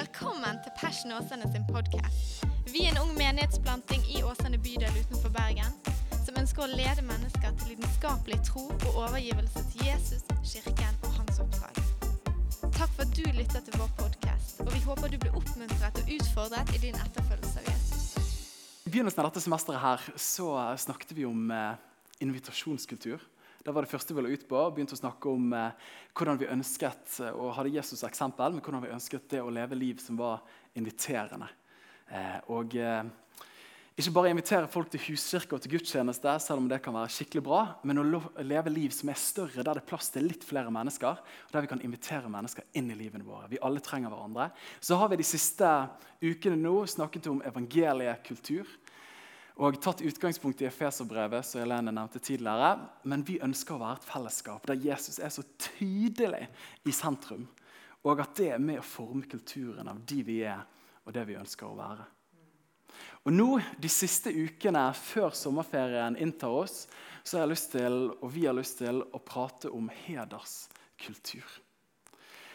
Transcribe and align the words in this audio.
Velkommen 0.00 0.56
til 0.64 0.72
Passion 0.80 1.12
Åsane 1.12 1.44
sin 1.52 1.64
podkast. 1.68 2.44
Vi 2.72 2.86
er 2.86 2.94
en 2.94 3.00
ung 3.02 3.10
menighetsplanting 3.18 4.00
i 4.14 4.22
Åsane 4.24 4.56
bydel 4.64 4.94
utenfor 4.96 5.28
Bergen 5.34 5.74
som 6.24 6.38
ønsker 6.40 6.64
å 6.64 6.68
lede 6.70 7.04
mennesker 7.04 7.52
til 7.60 7.74
lidenskapelig 7.74 8.38
tro 8.46 8.62
og 8.70 8.96
overgivelse 9.02 9.64
til 9.74 9.90
Jesus, 9.90 10.24
kirken 10.52 10.96
og 11.04 11.18
hans 11.18 11.42
oppdrag. 11.44 11.82
Takk 12.78 12.94
for 12.94 13.04
at 13.04 13.12
du 13.12 13.26
lytter 13.36 13.60
til 13.66 13.76
vår 13.76 13.92
podkast, 13.98 14.62
og 14.64 14.72
vi 14.72 14.80
håper 14.86 15.12
du 15.12 15.18
blir 15.20 15.36
oppmuntret 15.36 16.00
og 16.00 16.14
utfordret 16.16 16.72
i 16.78 16.80
din 16.86 16.96
etterfølgelse 16.96 17.60
av 17.60 17.68
Jesus. 17.68 18.08
I 18.86 18.94
begynnelsen 18.94 19.20
av 19.20 19.28
dette 19.28 19.44
semesteret 19.44 19.84
her, 19.84 20.08
så 20.16 20.48
snakket 20.80 21.12
vi 21.18 21.28
om 21.28 21.52
eh, 21.52 21.76
invitasjonskultur. 22.24 23.20
Det 23.60 23.72
var 23.76 23.84
det 23.84 23.92
første 23.92 24.14
vi 24.16 24.22
la 24.24 24.30
ut 24.32 24.44
på. 24.48 24.60
Begynte 24.72 24.96
å 24.96 25.00
snakke 25.02 25.28
om 25.28 25.50
eh, 25.52 25.88
hvordan 26.16 26.38
vi 26.40 26.48
ønsket 26.48 27.18
eh, 27.20 27.34
og 27.34 27.52
hadde 27.58 27.74
Jesus 27.74 28.06
eksempel, 28.08 28.54
men 28.54 28.64
hvordan 28.64 28.86
vi 28.86 28.92
ønsket 28.94 29.26
det 29.34 29.42
å 29.44 29.52
leve 29.52 29.76
liv 29.76 30.00
som 30.00 30.16
var 30.16 30.40
inviterende. 30.80 31.50
Eh, 32.08 32.38
og 32.54 32.72
eh, 32.80 33.02
Ikke 34.00 34.14
bare 34.16 34.30
invitere 34.32 34.70
folk 34.70 34.88
til 34.88 35.02
huskirke 35.10 35.58
og 35.58 35.60
til 35.60 35.74
gudstjeneste, 35.74 36.32
selv 36.40 36.62
om 36.62 36.70
det 36.70 36.80
kan 36.80 36.96
være 36.96 37.12
skikkelig 37.12 37.42
bra, 37.44 37.60
men 37.84 38.00
å 38.00 38.22
leve 38.40 38.72
liv 38.72 38.94
som 38.96 39.12
er 39.12 39.20
større, 39.20 39.60
der 39.60 39.76
det 39.76 39.82
er 39.82 39.90
plass 39.90 40.08
til 40.14 40.24
litt 40.24 40.46
flere 40.46 40.72
mennesker, 40.72 41.20
og 41.20 41.52
der 41.52 41.66
vi 41.66 41.72
kan 41.74 41.84
invitere 41.84 42.32
mennesker 42.32 42.64
inn 42.80 42.88
i 42.88 42.96
livene 42.96 43.28
våre. 43.28 43.50
Vi 43.52 43.60
alle 43.60 43.84
trenger 43.84 44.14
hverandre. 44.14 44.48
Så 44.80 44.96
har 44.96 45.12
vi 45.12 45.20
de 45.20 45.28
siste 45.28 45.68
ukene 46.24 46.56
nå 46.56 46.78
snakket 46.88 47.28
om 47.28 47.44
evangeliekultur 47.44 48.72
og 49.60 49.76
tatt 49.82 50.00
utgangspunkt 50.00 50.62
i 50.62 50.68
Efeserbrevet, 50.70 51.44
som 51.44 51.60
Helene 51.60 51.92
nevnte 51.92 52.20
tidligere. 52.24 52.70
Men 53.04 53.24
vi 53.28 53.36
ønsker 53.44 53.76
å 53.76 53.82
være 53.82 54.00
et 54.00 54.06
fellesskap 54.08 54.68
der 54.70 54.80
Jesus 54.80 55.18
er 55.20 55.32
så 55.34 55.44
tydelig 55.60 56.46
i 56.88 56.94
sentrum. 56.96 57.44
Og 58.08 58.22
at 58.24 58.32
det 58.38 58.54
er 58.54 58.62
med 58.64 58.80
å 58.80 58.86
forme 58.86 59.28
kulturen 59.28 59.90
av 59.92 60.00
de 60.08 60.22
vi 60.24 60.38
er, 60.48 60.64
og 61.04 61.12
det 61.12 61.26
vi 61.28 61.36
ønsker 61.36 61.68
å 61.68 61.76
være. 61.76 62.08
Og 63.28 63.34
nå, 63.36 63.48
De 63.76 63.88
siste 63.92 64.32
ukene 64.32 64.86
før 64.96 65.36
sommerferien 65.36 66.16
inntar 66.16 66.56
oss, 66.62 66.86
så 67.22 67.36
har 67.36 67.44
jeg 67.44 67.52
lyst 67.52 67.72
til, 67.76 67.98
og 68.16 68.32
vi 68.32 68.46
har 68.46 68.56
lyst 68.56 68.80
til 68.80 69.02
å 69.04 69.20
prate 69.20 69.68
om 69.76 69.90
hederskultur. 70.06 71.44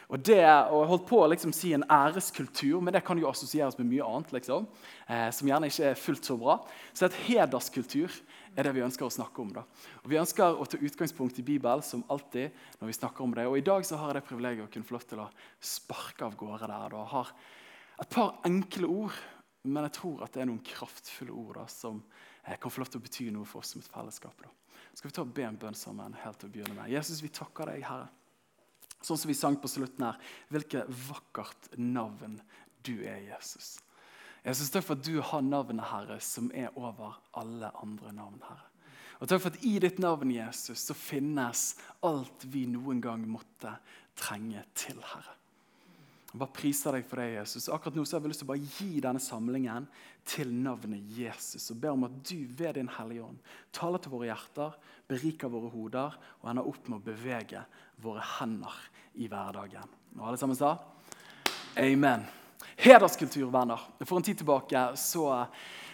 Og 0.10 0.22
det, 0.22 0.44
og 0.46 0.82
Jeg 0.84 0.90
holdt 0.92 1.08
på 1.10 1.20
å 1.24 1.30
liksom 1.32 1.54
si 1.56 1.72
en 1.74 1.86
æreskultur, 1.90 2.82
men 2.82 2.94
det 2.94 3.04
kan 3.06 3.18
jo 3.18 3.30
assosieres 3.30 3.78
med 3.80 3.88
mye 3.90 4.06
annet. 4.06 4.32
liksom, 4.34 4.68
eh, 5.08 5.32
Som 5.32 5.48
gjerne 5.48 5.66
ikke 5.66 5.90
er 5.92 5.96
fullt 5.96 6.26
så 6.26 6.38
bra. 6.38 6.60
Så 6.94 7.06
et 7.06 7.14
hederskultur 7.26 8.12
er 8.56 8.64
det 8.64 8.74
vi 8.74 8.82
ønsker 8.82 9.06
å 9.06 9.12
snakke 9.12 9.42
om. 9.42 9.54
da. 9.54 9.64
Og 10.04 10.10
Vi 10.10 10.18
ønsker 10.18 10.56
å 10.56 10.68
ta 10.68 10.78
utgangspunkt 10.78 11.40
i 11.40 11.44
Bibelen 11.44 11.82
som 11.82 12.04
alltid 12.10 12.52
når 12.80 12.88
vi 12.88 12.94
snakker 12.94 13.22
om 13.22 13.34
det. 13.34 13.48
Og 13.48 13.58
I 13.58 13.62
dag 13.62 13.84
så 13.84 13.98
har 13.98 14.14
jeg 14.14 14.22
det 14.22 14.30
privilegiet 14.30 14.68
å 14.68 14.72
kunne 14.72 14.86
få 14.86 14.92
lov 14.92 15.08
til 15.08 15.20
å 15.20 15.30
sparke 15.60 16.22
av 16.22 16.36
gårde 16.36 16.68
der. 16.68 16.90
da. 16.90 17.06
Har 17.06 17.32
et 18.00 18.10
par 18.10 18.40
enkle 18.44 18.88
ord, 18.88 19.14
men 19.64 19.84
jeg 19.84 19.94
tror 19.94 20.24
at 20.24 20.34
det 20.34 20.42
er 20.42 20.46
noen 20.46 20.64
kraftfulle 20.64 21.32
ord 21.32 21.56
da, 21.56 21.66
som 21.66 22.04
eh, 22.46 22.58
kan 22.58 22.70
få 22.70 22.80
lov 22.80 22.90
til 22.90 23.00
å 23.00 23.04
bety 23.04 23.32
noe 23.32 23.46
for 23.46 23.60
oss 23.60 23.74
som 23.74 23.82
et 23.82 23.88
fellesskap. 23.88 24.38
da. 24.44 24.50
Skal 24.94 25.10
vi 25.10 25.16
ta 25.16 25.22
og 25.22 25.34
be 25.34 25.44
en 25.44 25.58
bønn 25.58 25.76
sammen 25.76 26.14
helt 26.14 26.38
til 26.40 26.48
å 26.50 26.52
begynne 26.52 26.76
med? 26.76 26.92
Jesus, 26.92 27.22
vi 27.24 27.28
takker 27.28 27.66
deg, 27.66 27.84
Herre. 27.84 28.08
Sånn 29.06 29.20
som 29.22 29.30
vi 29.30 29.38
sang 29.38 29.58
på 29.62 29.70
slutten 29.70 30.08
her. 30.08 30.22
Hvilket 30.50 30.90
vakkert 31.08 31.70
navn 31.78 32.40
du 32.86 32.96
er, 33.06 33.22
Jesus. 33.28 33.76
Jesus, 34.46 34.70
Takk 34.74 34.86
for 34.86 34.98
at 34.98 35.06
du 35.06 35.20
har 35.26 35.46
navnet, 35.46 35.86
Herre, 35.90 36.20
som 36.22 36.52
er 36.54 36.74
over 36.78 37.18
alle 37.38 37.72
andre 37.82 38.14
navn, 38.14 38.42
Herre. 38.46 38.68
Og 39.22 39.30
takk 39.32 39.42
for 39.42 39.56
at 39.56 39.64
i 39.66 39.78
ditt 39.80 40.02
navn, 40.04 40.34
Jesus, 40.34 40.84
så 40.86 40.94
finnes 40.98 41.70
alt 42.06 42.46
vi 42.52 42.66
noen 42.70 43.00
gang 43.02 43.24
måtte 43.30 43.78
trenge 44.20 44.66
til, 44.78 45.00
Herre. 45.14 45.38
Jeg 46.36 46.42
bare 46.42 46.52
priser 46.52 46.98
deg 46.98 47.06
for 47.08 47.22
det, 47.22 47.30
Jesus. 47.38 47.70
Akkurat 47.72 47.96
nå 47.96 48.04
så 48.04 48.18
har 48.18 48.24
vi 48.26 48.28
lyst 48.28 48.42
til 48.42 48.50
å 48.50 48.50
bare 48.50 48.66
gi 48.76 48.98
denne 49.00 49.22
samlingen 49.24 49.86
til 50.28 50.50
navnet 50.52 51.14
Jesus. 51.16 51.70
Og 51.72 51.78
ber 51.80 51.94
om 51.96 52.04
at 52.10 52.18
du 52.28 52.42
ved 52.60 52.76
din 52.76 52.90
Hellige 52.92 53.24
Ånd 53.24 53.38
taler 53.72 54.04
til 54.04 54.12
våre 54.12 54.28
hjerter, 54.28 54.74
beriker 55.08 55.54
våre 55.54 55.70
hoder 55.72 56.18
og 56.42 56.50
ender 56.52 56.68
opp 56.68 56.90
med 56.92 56.98
å 56.98 57.06
bevege 57.06 57.62
våre 58.04 58.26
hender 58.34 58.82
i 59.16 59.30
hverdagen. 59.32 59.94
Og 60.18 60.26
alle 60.28 60.42
sammen 60.42 60.60
sa 60.60 60.74
amen. 61.80 62.28
Hederskulturvenner. 62.84 63.88
For 64.04 64.20
en 64.20 64.28
tid 64.28 64.44
tilbake 64.44 64.84
så 65.00 65.30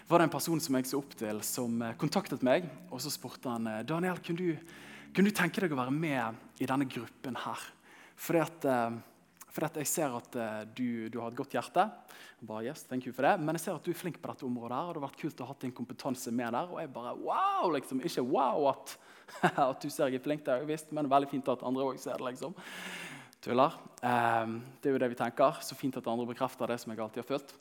var 0.09 0.25
det 0.25 0.25
en 0.25 0.33
person 0.39 0.65
som 0.65 0.79
jeg 0.79 0.89
så 0.89 1.03
opp 1.03 1.13
til, 1.21 1.43
som 1.45 1.77
eh, 1.85 1.93
kontaktet 2.01 2.41
meg. 2.41 2.65
Og 2.89 3.05
så 3.05 3.13
spurte 3.13 3.53
han 3.53 3.69
eh, 3.69 3.85
Daniel, 3.85 4.17
kunne 4.25 4.41
du, 4.41 4.73
kunne 5.13 5.29
du 5.29 5.37
tenke 5.37 5.61
deg 5.61 5.77
å 5.77 5.83
være 5.83 5.93
med 5.93 6.65
i 6.65 6.73
denne 6.73 6.89
gruppen 6.89 7.37
her. 7.45 7.69
Fordi 8.17 8.41
at, 8.41 8.69
fordi 9.51 9.81
jeg 9.83 9.89
ser 9.91 10.13
at 10.15 10.35
eh, 10.39 10.59
du, 10.71 11.09
du 11.11 11.19
har 11.19 11.31
et 11.31 11.37
godt 11.37 11.55
hjerte. 11.57 11.83
Bare, 12.41 12.63
yes, 12.69 12.85
thank 12.87 13.05
you 13.05 13.13
for 13.13 13.27
det. 13.27 13.35
Men 13.43 13.57
jeg 13.57 13.65
ser 13.65 13.77
at 13.77 13.85
du 13.85 13.91
er 13.91 13.99
flink 13.99 14.19
på 14.21 14.31
dette 14.31 14.47
området. 14.47 14.77
her, 14.77 14.89
og 14.89 14.95
Det 14.95 15.01
har 15.01 15.07
vært 15.09 15.21
kult 15.21 15.43
å 15.43 15.47
ha 15.49 15.55
din 15.61 15.73
kompetanse 15.75 16.31
med 16.33 16.55
der. 16.55 16.71
Og 16.71 16.79
jeg 16.79 16.91
bare, 16.95 17.15
wow, 17.19 17.67
liksom, 17.75 18.01
Ikke 18.07 18.23
wow 18.25 18.69
at, 18.71 18.95
at 19.67 19.83
du 19.83 19.89
ser 19.91 20.09
jeg 20.09 20.21
er 20.21 20.25
flink, 20.25 20.45
det 20.45 20.55
har 20.55 20.63
jeg 20.63 20.71
visst, 20.71 20.93
men 20.95 21.11
veldig 21.11 21.29
fint 21.33 21.51
at 21.51 21.67
andre 21.67 21.89
òg 21.91 21.99
ser 22.01 22.15
det. 22.17 22.31
liksom. 22.31 22.55
Tuller. 23.41 23.77
Ehm, 24.05 24.59
det 24.81 24.89
er 24.89 24.93
jo 24.95 25.01
det 25.01 25.11
vi 25.11 25.21
tenker. 25.21 25.61
Så 25.65 25.75
fint 25.77 25.95
at 25.97 26.07
andre 26.07 26.29
bekrefter 26.29 26.69
det 26.69 26.79
som 26.81 26.93
jeg 26.93 27.03
alltid 27.03 27.23
har 27.23 27.31
følt. 27.35 27.55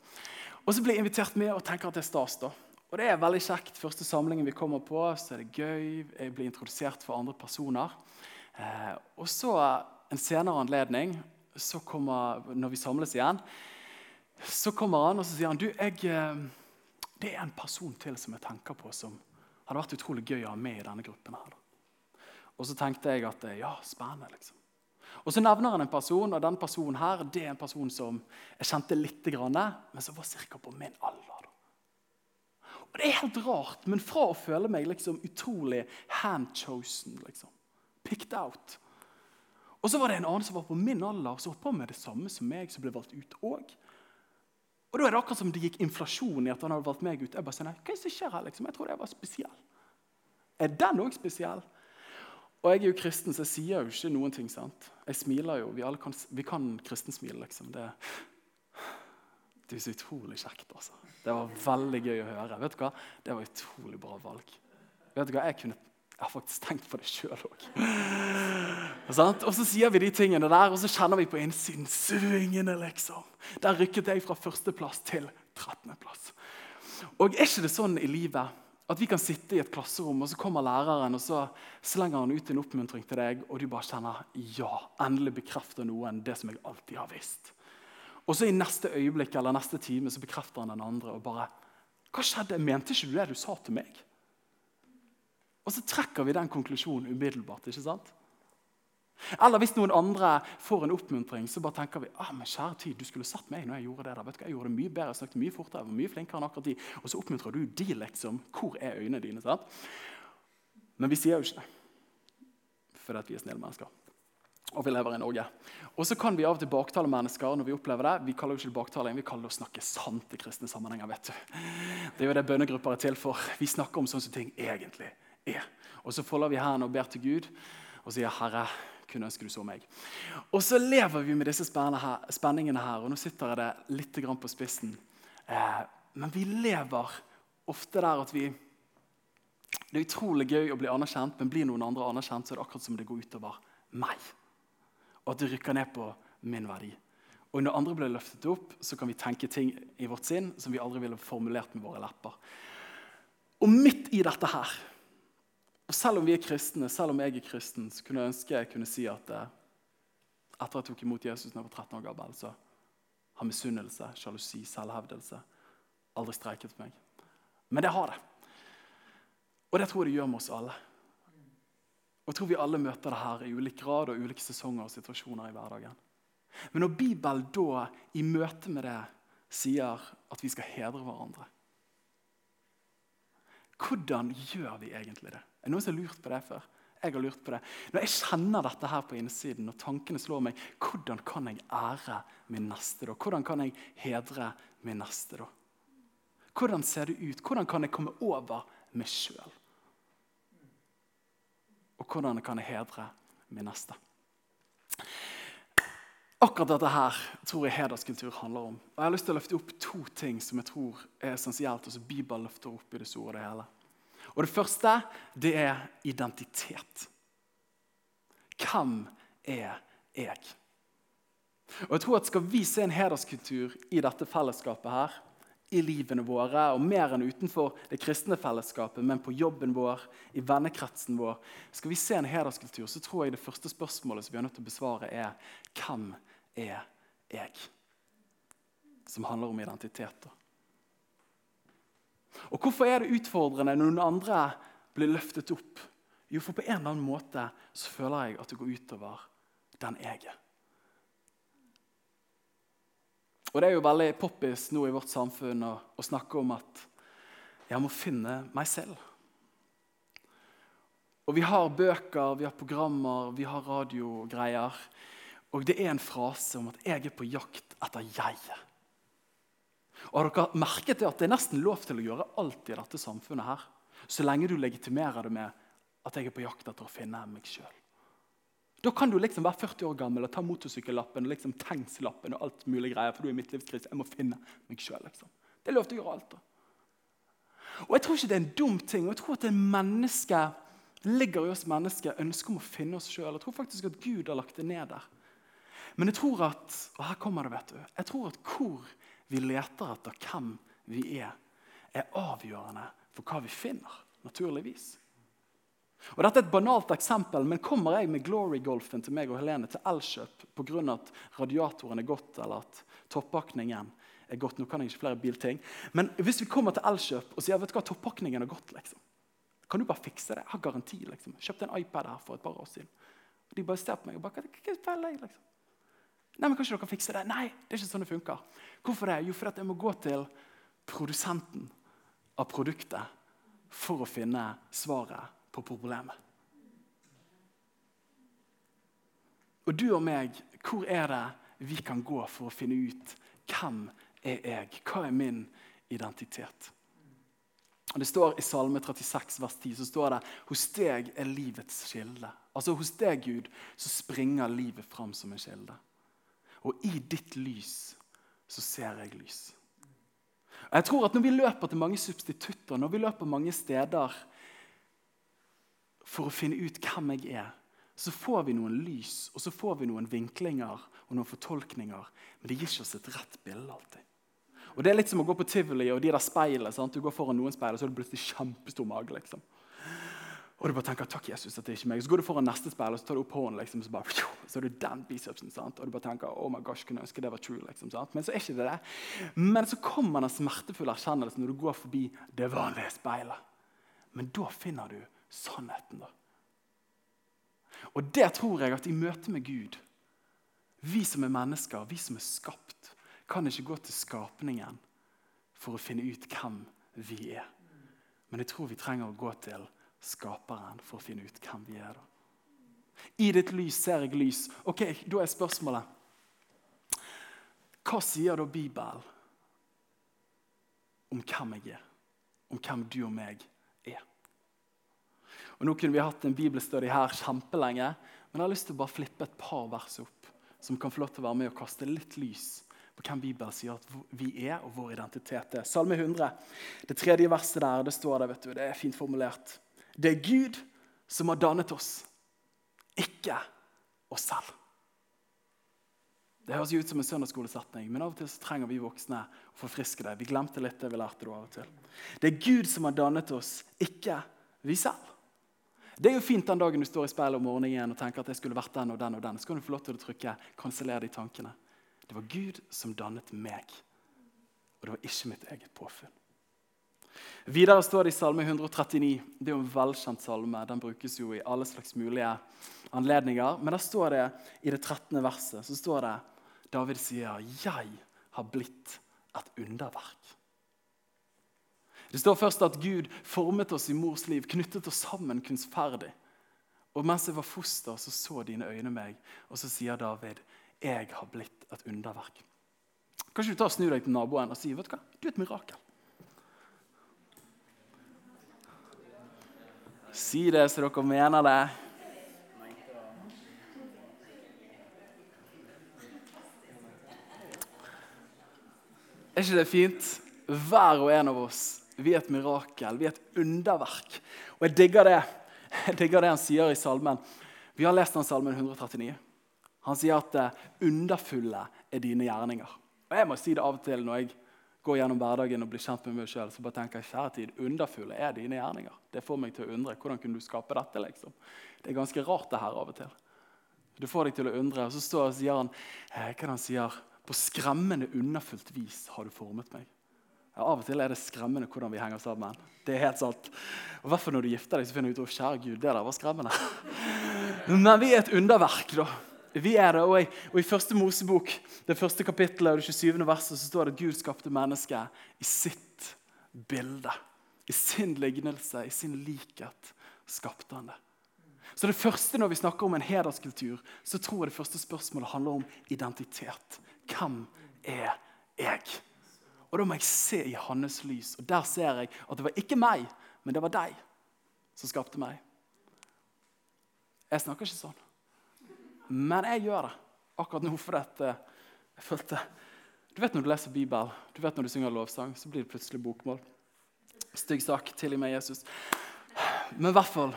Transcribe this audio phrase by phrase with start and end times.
[0.66, 2.36] Og så blir jeg invitert med og tenker at det er stas.
[2.40, 2.52] da.
[2.90, 3.78] Og det er veldig kjekt.
[3.80, 6.04] Første samlingen vi kommer på, så er det gøy.
[6.04, 7.94] Jeg blir introdusert for andre personer.
[8.58, 9.54] Eh, og så
[10.10, 11.14] en senere anledning,
[11.84, 13.40] kommer, når vi samles igjen,
[14.40, 16.44] så kommer han og så sier han, du, jeg, eh,
[17.20, 19.18] det er en person til som jeg tenker på som
[19.66, 21.36] hadde vært utrolig gøy å ha med i denne gruppen.
[21.36, 21.58] her.
[22.56, 24.30] Og så tenkte jeg at eh, ja, spennende.
[24.32, 24.56] liksom.
[25.24, 28.20] Og Så nevner han en person, og den personen her, det er en person som
[28.58, 30.58] jeg kjente litt, men som var ca.
[30.58, 31.48] på min alder.
[32.90, 35.84] Og Det er helt rart, men fra å føle meg liksom utrolig
[36.22, 37.50] handchosen, liksom,
[38.02, 38.78] picked out
[39.80, 41.88] Og så var det en annen som var på min alder, som holdt på med
[41.88, 43.74] det samme som meg, som ble valgt ut òg.
[44.90, 47.22] Og da er det akkurat som det gikk inflasjon i at han hadde valgt meg
[47.22, 47.36] ut.
[47.36, 48.66] Jeg bare nei, hva er det som skjer her liksom?
[48.66, 49.60] Jeg trodde jeg var spesiell.
[50.60, 51.62] Er den òg spesiell?
[52.60, 54.50] Og jeg er jo kristen, så jeg sier jo ikke noen ting.
[54.52, 54.90] sant?
[55.06, 55.70] Jeg smiler jo.
[55.76, 57.70] Vi, alle kan, vi kan kristensmile, liksom.
[57.72, 57.86] Det,
[59.70, 60.66] det er så utrolig kjekt.
[60.74, 60.98] altså.
[61.22, 62.58] Det var veldig gøy å høre.
[62.60, 62.90] Vet du hva?
[63.24, 64.52] Det var utrolig bra valg.
[65.14, 65.46] Vet du hva?
[65.48, 65.78] Jeg, kunne,
[66.20, 67.62] jeg har faktisk tenkt på det sjøl òg.
[69.08, 73.24] Og så sier vi de tingene der, og så kjenner vi på innsiden svingene, liksom.
[73.64, 76.34] Der rykket jeg fra førsteplass til 13.-plass.
[77.16, 78.58] Og er ikke det sånn i livet
[78.90, 81.46] at vi kan sitte i et klasserom, og så kommer læreren og så
[81.80, 84.20] slenger han ut en oppmuntring til deg, og du bare kjenner
[84.58, 87.54] ja, endelig bekrefter noen det som jeg alltid har visst.
[88.26, 91.48] Og så i neste øyeblikk eller neste time så bekrefter han den andre og bare
[92.10, 92.58] Hva skjedde?
[92.58, 94.00] Mente ikke du det du sa til meg?
[95.66, 97.68] Og så trekker vi den konklusjonen umiddelbart.
[97.68, 98.12] ikke sant?
[99.36, 102.96] Eller hvis noen andre får en oppmuntring, så bare tenker vi ah, men kjære tid,
[102.98, 104.14] du skulle sett meg når jeg gjorde det.
[104.16, 104.24] der.
[104.26, 106.14] Vet du hva, Jeg gjorde det mye bedre, jeg snakket mye fortere, jeg var mye
[106.14, 106.76] flinkere enn akkurat de.
[107.02, 108.40] Og så oppmuntrer du de, liksom.
[108.56, 109.44] Hvor er øynene dine?
[109.44, 109.78] sant?
[111.00, 111.68] Men vi sier jo ikke det.
[113.04, 113.96] Fordi at vi er snille mennesker.
[114.70, 115.44] Og vi lever i Norge.
[115.98, 118.28] Og så kan vi av og til baktale mennesker når vi opplever det.
[118.28, 121.10] Vi kaller jo ikke baktaling, vi kaller det å snakke sant i kristne sammenhenger.
[121.10, 121.56] vet du.
[122.16, 123.40] Det er jo det bønnegrupper er til for.
[123.58, 125.10] Vi snakker om sånne ting egentlig
[125.48, 125.64] er.
[126.04, 127.48] Og så folder vi hendene og ber til Gud
[128.04, 128.64] og sier, Herre,
[129.10, 129.82] kunne ønske du så meg.
[130.54, 134.50] Og så lever vi med disse spenningene her, og nå sitter jeg det litt på
[134.50, 134.94] spissen.
[135.46, 135.80] Eh,
[136.14, 137.16] men vi lever
[137.70, 138.50] ofte der at vi
[139.90, 142.62] Det er utrolig gøy å bli anerkjent, men blir noen andre anerkjent, så er det
[142.62, 143.56] akkurat som det går utover
[143.98, 144.18] meg.
[145.24, 146.06] Og at det rykker ned på
[146.50, 146.90] min verdi.
[147.50, 150.70] Og når andre blir løftet opp, så kan vi tenke ting i vårt sinn som
[150.74, 152.36] vi aldri ville formulert med våre lepper.
[153.62, 154.74] Og midt i dette her
[155.90, 158.54] og Selv om vi er kristne, selv om jeg er kristen, så kunne jeg ønske
[158.54, 159.48] jeg kunne si at eh,
[160.60, 162.52] etter jeg tok imot Jesus da jeg var 13 år gammel, så
[163.40, 165.40] har misunnelse, sjalusi, selvhevdelse
[166.20, 166.94] aldri streiket meg.
[167.74, 168.20] Men det har det.
[169.72, 170.78] Og det tror jeg det gjør med oss alle.
[172.22, 174.94] Og jeg tror vi alle møter det her i ulik grad og ulike sesonger og
[174.94, 176.00] situasjoner i hverdagen.
[176.70, 178.98] Men når Bibelen da i møte med det
[179.50, 181.50] sier at vi skal hedre hverandre
[183.80, 185.40] hvordan gjør vi egentlig det?
[185.60, 186.66] Er det noen som har lurt på det før?
[187.00, 187.60] Jeg har lurt på det.
[187.94, 192.18] Når jeg kjenner dette her på innsiden, og tankene slår meg, hvordan kan jeg ære
[192.52, 193.14] min neste da?
[193.16, 193.72] Hvordan kan jeg
[194.02, 194.50] hedre
[194.84, 195.48] min neste da?
[196.56, 197.40] Hvordan ser det ut?
[197.40, 199.56] Hvordan kan jeg komme over meg sjøl?
[202.00, 203.08] Og hvordan kan jeg hedre
[203.48, 203.96] min neste?
[206.40, 208.76] Akkurat dette her tror jeg hederskultur handler om.
[208.76, 211.84] Og Jeg har lyst til å løfte opp to ting som jeg tror er essensielt,
[211.84, 213.66] og som Bibelen løfter opp i det store og det hele.
[214.34, 215.00] Og Det første
[215.34, 217.08] det er identitet.
[218.60, 219.06] Hvem
[219.44, 219.80] er
[220.14, 220.38] jeg?
[221.88, 225.18] Og jeg tror at Skal vi se en hederskultur i dette fellesskapet her,
[225.70, 230.02] i livene våre, og mer enn utenfor det kristne fellesskapet, men på jobben vår,
[230.34, 231.38] i vennekretsen vår
[231.70, 234.56] Skal vi se en hederskultur, så tror jeg det første spørsmålet som vi er nødt
[234.58, 235.30] til å besvare, er
[235.78, 236.10] hvem
[236.58, 236.82] er
[237.30, 237.54] jeg?
[239.06, 240.26] Som handler om identitet.
[242.50, 244.42] Og Hvorfor er det utfordrende når noen andre
[244.96, 245.82] blir løftet opp?
[246.30, 249.26] Jo, for på en eller annen måte så føler jeg at det går utover
[249.80, 250.38] den jeg er.
[253.50, 256.84] Og Det er jo veldig poppis nå i vårt samfunn å, å snakke om at
[257.70, 258.94] jeg må finne meg selv.
[261.26, 264.74] Og Vi har bøker, vi har programmer, vi har radiogreier.
[265.54, 268.69] Og det er en frase om at 'jeg er på jakt etter jeget'.
[270.10, 272.78] Og har dere merket det at det er nesten lov til å gjøre alt i
[272.78, 273.66] dette samfunnet her,
[274.10, 275.66] så lenge du legitimerer det med
[276.08, 277.76] at jeg er på jakt etter å finne meg sjøl.
[278.80, 282.46] Da kan du liksom være 40 år gammel og ta motorsykkellappen og liksom tegnslappen og
[282.46, 283.90] alt mulig greier, for du er i midtlivskrise.
[283.90, 284.38] Jeg må finne
[284.70, 285.28] meg selv, liksom.
[285.60, 286.32] Det er lov til å gjøre alt.
[286.32, 286.40] da.
[287.88, 289.04] Og Jeg tror ikke det er en dum ting.
[289.04, 290.40] og jeg tror at det menneske,
[291.04, 293.32] ligger i oss mennesker ønsket om å finne oss sjøl.
[293.32, 295.04] Jeg tror faktisk at Gud har lagt det ned der.
[295.96, 298.90] Men jeg tror at og her kommer det, vet du, jeg tror at hvor
[299.30, 300.54] vi leter etter hvem
[300.90, 301.34] vi er,
[301.94, 304.00] er avgjørende for hva vi finner.
[304.26, 304.98] Naturligvis.
[306.16, 309.68] Og Dette er et banalt eksempel, men kommer jeg med Glory-golfen til meg og Helene
[309.70, 310.82] til Elkjøp pga.
[310.94, 313.92] at radiatoren er gått, eller at toppakningen
[314.30, 315.60] er gått Nå kan jeg ikke flere bilting.
[315.92, 318.98] Men hvis vi kommer til Elkjøp og sier vet du hva, toppakningen er gått, liksom.
[319.68, 320.42] kan du bare fikse det?
[320.42, 321.04] Jeg har garanti.
[321.06, 321.36] liksom.
[321.38, 322.88] Jeg kjøpte en iPad her for et par år siden.
[323.54, 325.49] De bare ser på meg og bare hva, hva, hva, hva, liksom?
[326.40, 327.26] Nei, men Kanskje dere kan fikse det?
[327.28, 328.40] Nei, det er ikke sånn det funker.
[328.86, 329.18] Hvorfor det?
[329.26, 330.24] Jo, fordi jeg må gå til
[330.88, 331.66] produsenten
[332.40, 333.18] av produktet
[333.70, 336.16] for å finne svaret på problemet.
[339.68, 341.24] Og du og meg, hvor er det
[341.68, 343.12] vi kan gå for å finne ut
[343.50, 343.84] hvem
[344.24, 344.80] er jeg?
[344.88, 345.44] Hva er min
[345.92, 346.70] identitet?
[347.92, 351.84] Og Det står I Salme 36, vers 10 så står det hos deg er livets
[351.90, 352.30] kilde.
[352.54, 355.76] Altså Hos deg, Gud, så springer livet fram som en kilde.
[356.66, 357.94] Og i ditt lys
[358.50, 359.40] så ser jeg lys.
[360.70, 364.14] Og jeg tror at Når vi løper til mange substitutter, når vi løper mange steder
[366.04, 367.50] for å finne ut hvem jeg er,
[367.94, 372.06] så får vi noen lys og så får vi noen vinklinger og noen fortolkninger.
[372.40, 374.06] Men det gir ikke oss et rett bilde alltid.
[374.76, 376.86] Og Det er litt som å gå på tivoli og de der speilene.
[376.94, 379.12] Du går foran noen speil, og så er det plutselig kjempestor mage.
[379.12, 379.42] liksom.
[380.60, 382.02] Og du bare tenker takk Jesus at det er ikke meg.
[382.04, 383.56] Så går du foran neste speil og så tar du opp hånden.
[383.62, 384.12] liksom, Så bare,
[384.46, 385.50] så er det den bicepsen.
[385.50, 385.80] sant?
[385.80, 387.62] Og du bare tenker oh my gosh, kunne ønske det var true.
[387.66, 388.12] liksom, sant?
[388.14, 388.78] Men så er ikke det det.
[389.40, 392.02] Men så kommer den smertefulle erkjennelsen når du går forbi
[392.36, 393.40] det vanlige speilet.
[394.12, 395.00] Men da finner du
[395.30, 396.04] sannheten.
[396.04, 396.10] da.
[397.94, 399.78] Og det tror jeg at i møte med Gud,
[400.82, 402.94] vi som er mennesker, vi som er skapt,
[403.30, 404.78] kan ikke gå til skapningen
[405.54, 407.46] for å finne ut hvem vi er.
[408.30, 409.64] Men jeg tror vi trenger å gå til
[410.00, 411.94] skaperen for å finne ut hvem vi er.
[411.94, 412.06] da.
[413.20, 414.48] I ditt lys ser jeg lys.
[414.68, 415.96] Ok, Da er spørsmålet
[417.84, 419.00] Hva sier da Bibelen
[421.10, 421.84] om hvem jeg er?
[422.50, 423.42] Om hvem du og meg
[423.86, 424.02] er?
[425.58, 427.96] Og Nå kunne vi hatt en bibelstudy her kjempelenge,
[428.32, 430.28] Men jeg har lyst til å bare flippe et par vers opp
[430.60, 432.62] som kan få lov til å være med og kaste litt lys
[432.94, 435.64] på hvem Bibelen sier at vi er, og vår identitet er.
[435.64, 436.28] Salme 100,
[436.86, 439.56] det tredje verset der, det står der, vet du, det er fint formulert.
[440.00, 440.56] Det er Gud
[441.10, 441.90] som har dannet oss,
[442.96, 443.36] ikke
[444.08, 444.56] oss selv.
[446.46, 449.20] Det høres jo ut som en søndagsskolesetning, men av og til så trenger vi voksne
[449.22, 450.16] å forfriske det.
[450.18, 451.68] Vi glemte litt det vi lærte det av og til.
[452.18, 454.16] Det er Gud som har dannet oss, ikke
[454.66, 455.10] vi selv.
[456.00, 458.32] Det er jo fint den dagen du står i speilet om morgenen og tenker at
[458.32, 459.38] jeg skulle vært den og den og den.
[459.38, 461.52] Så kan du få lov til å trykke 'kanseller de tankene'.
[462.08, 463.68] Det var Gud som dannet meg,
[464.80, 466.19] og det var ikke mitt eget påfunn.
[467.50, 469.22] Videre står det i Salme 139.
[469.38, 470.64] Det er jo en velkjent salme.
[470.68, 472.30] Den brukes jo i alle slags mulige
[472.90, 473.58] anledninger.
[473.58, 474.26] Men der står det
[474.62, 475.22] i det 13.
[475.22, 476.16] verset så står det
[476.70, 477.88] David sier 'Jeg
[478.30, 479.00] har blitt
[479.34, 480.36] et underverk'.
[482.12, 486.10] Det står først at Gud formet oss i mors liv, knyttet oss sammen kunstferdig.
[486.94, 489.16] Og mens jeg var foster, så så dine øyne meg,
[489.48, 490.40] og så sier David,
[490.80, 492.42] 'Jeg har blitt et underverk'.
[493.34, 495.28] Kan ikke du ta og snu deg til naboen og si, 'Vet du hva, du
[495.28, 495.89] er et mirakel'?
[500.12, 501.58] Si det så dere mener det.
[509.34, 510.08] Er ikke det fint?
[510.50, 511.60] Hver og en av oss
[512.00, 514.18] vi er et mirakel, vi er et underverk.
[514.58, 515.18] Og jeg digger det,
[515.86, 517.20] jeg digger det han sier i salmen.
[517.76, 519.12] Vi har lest den salmen 139.
[519.88, 520.46] Han sier at det
[520.88, 521.62] underfulle
[521.92, 522.72] er dine gjerninger.
[523.10, 524.30] Og jeg må si det av og til når jeg
[524.82, 527.52] går gjennom hverdagen og blir kjent med meg selv, så bare tenker jeg, kjære tid,
[527.60, 528.96] underfulle er dine gjerninger.
[529.12, 529.96] Det får meg til å undre.
[530.00, 531.02] Hvordan kunne du skape dette?
[531.04, 531.34] liksom?
[531.82, 533.12] Det er ganske rart, det her av og til.
[534.00, 534.88] Du får deg til å undre.
[534.88, 535.70] Og så står, og sier han
[536.16, 539.84] eh, hva han sier, på skremmende underfullt vis har du formet meg.
[540.56, 542.56] Ja, av og til er det skremmende hvordan vi henger sammen.
[542.86, 543.50] Det er helt sant.
[544.00, 546.00] Og hvert når du gifter deg, så finner du ut at kjære Gud, det der
[546.06, 546.54] var skremmende.
[547.70, 549.06] Men vi er et underverk, da.
[549.52, 551.50] Vi er det, og i, og i første Mosebok,
[551.86, 553.26] det første kapittelet og det 27.
[553.26, 556.10] verset, så står det at Gud skapte mennesket i sitt
[556.70, 557.10] bilde.
[557.66, 559.94] I sin lignelse, i sin likhet,
[560.26, 560.98] skapte han det.
[561.74, 565.28] Så det første Når vi snakker om en hederskultur, så tror jeg det første spørsmålet
[565.28, 566.80] handler om identitet.
[567.06, 567.46] Hvem
[567.84, 568.18] er
[568.58, 568.82] jeg?
[569.70, 572.56] Og Da må jeg se i hans lys, og der ser jeg at det var
[572.56, 573.06] ikke meg,
[573.44, 573.94] men det var deg
[574.74, 575.38] som skapte meg.
[577.30, 577.98] Jeg snakker ikke sånn.
[579.10, 579.96] Men jeg gjør det
[580.40, 581.40] akkurat nå fordi eh,
[581.98, 582.38] jeg følte
[583.10, 585.70] Du vet når du leser Bibelen, du vet når du synger lovsang, så blir det
[585.72, 586.38] plutselig bokmål.
[587.34, 587.90] Stygg sak.
[587.98, 588.62] Tilgi meg, Jesus.
[589.76, 590.32] Men i hvert fall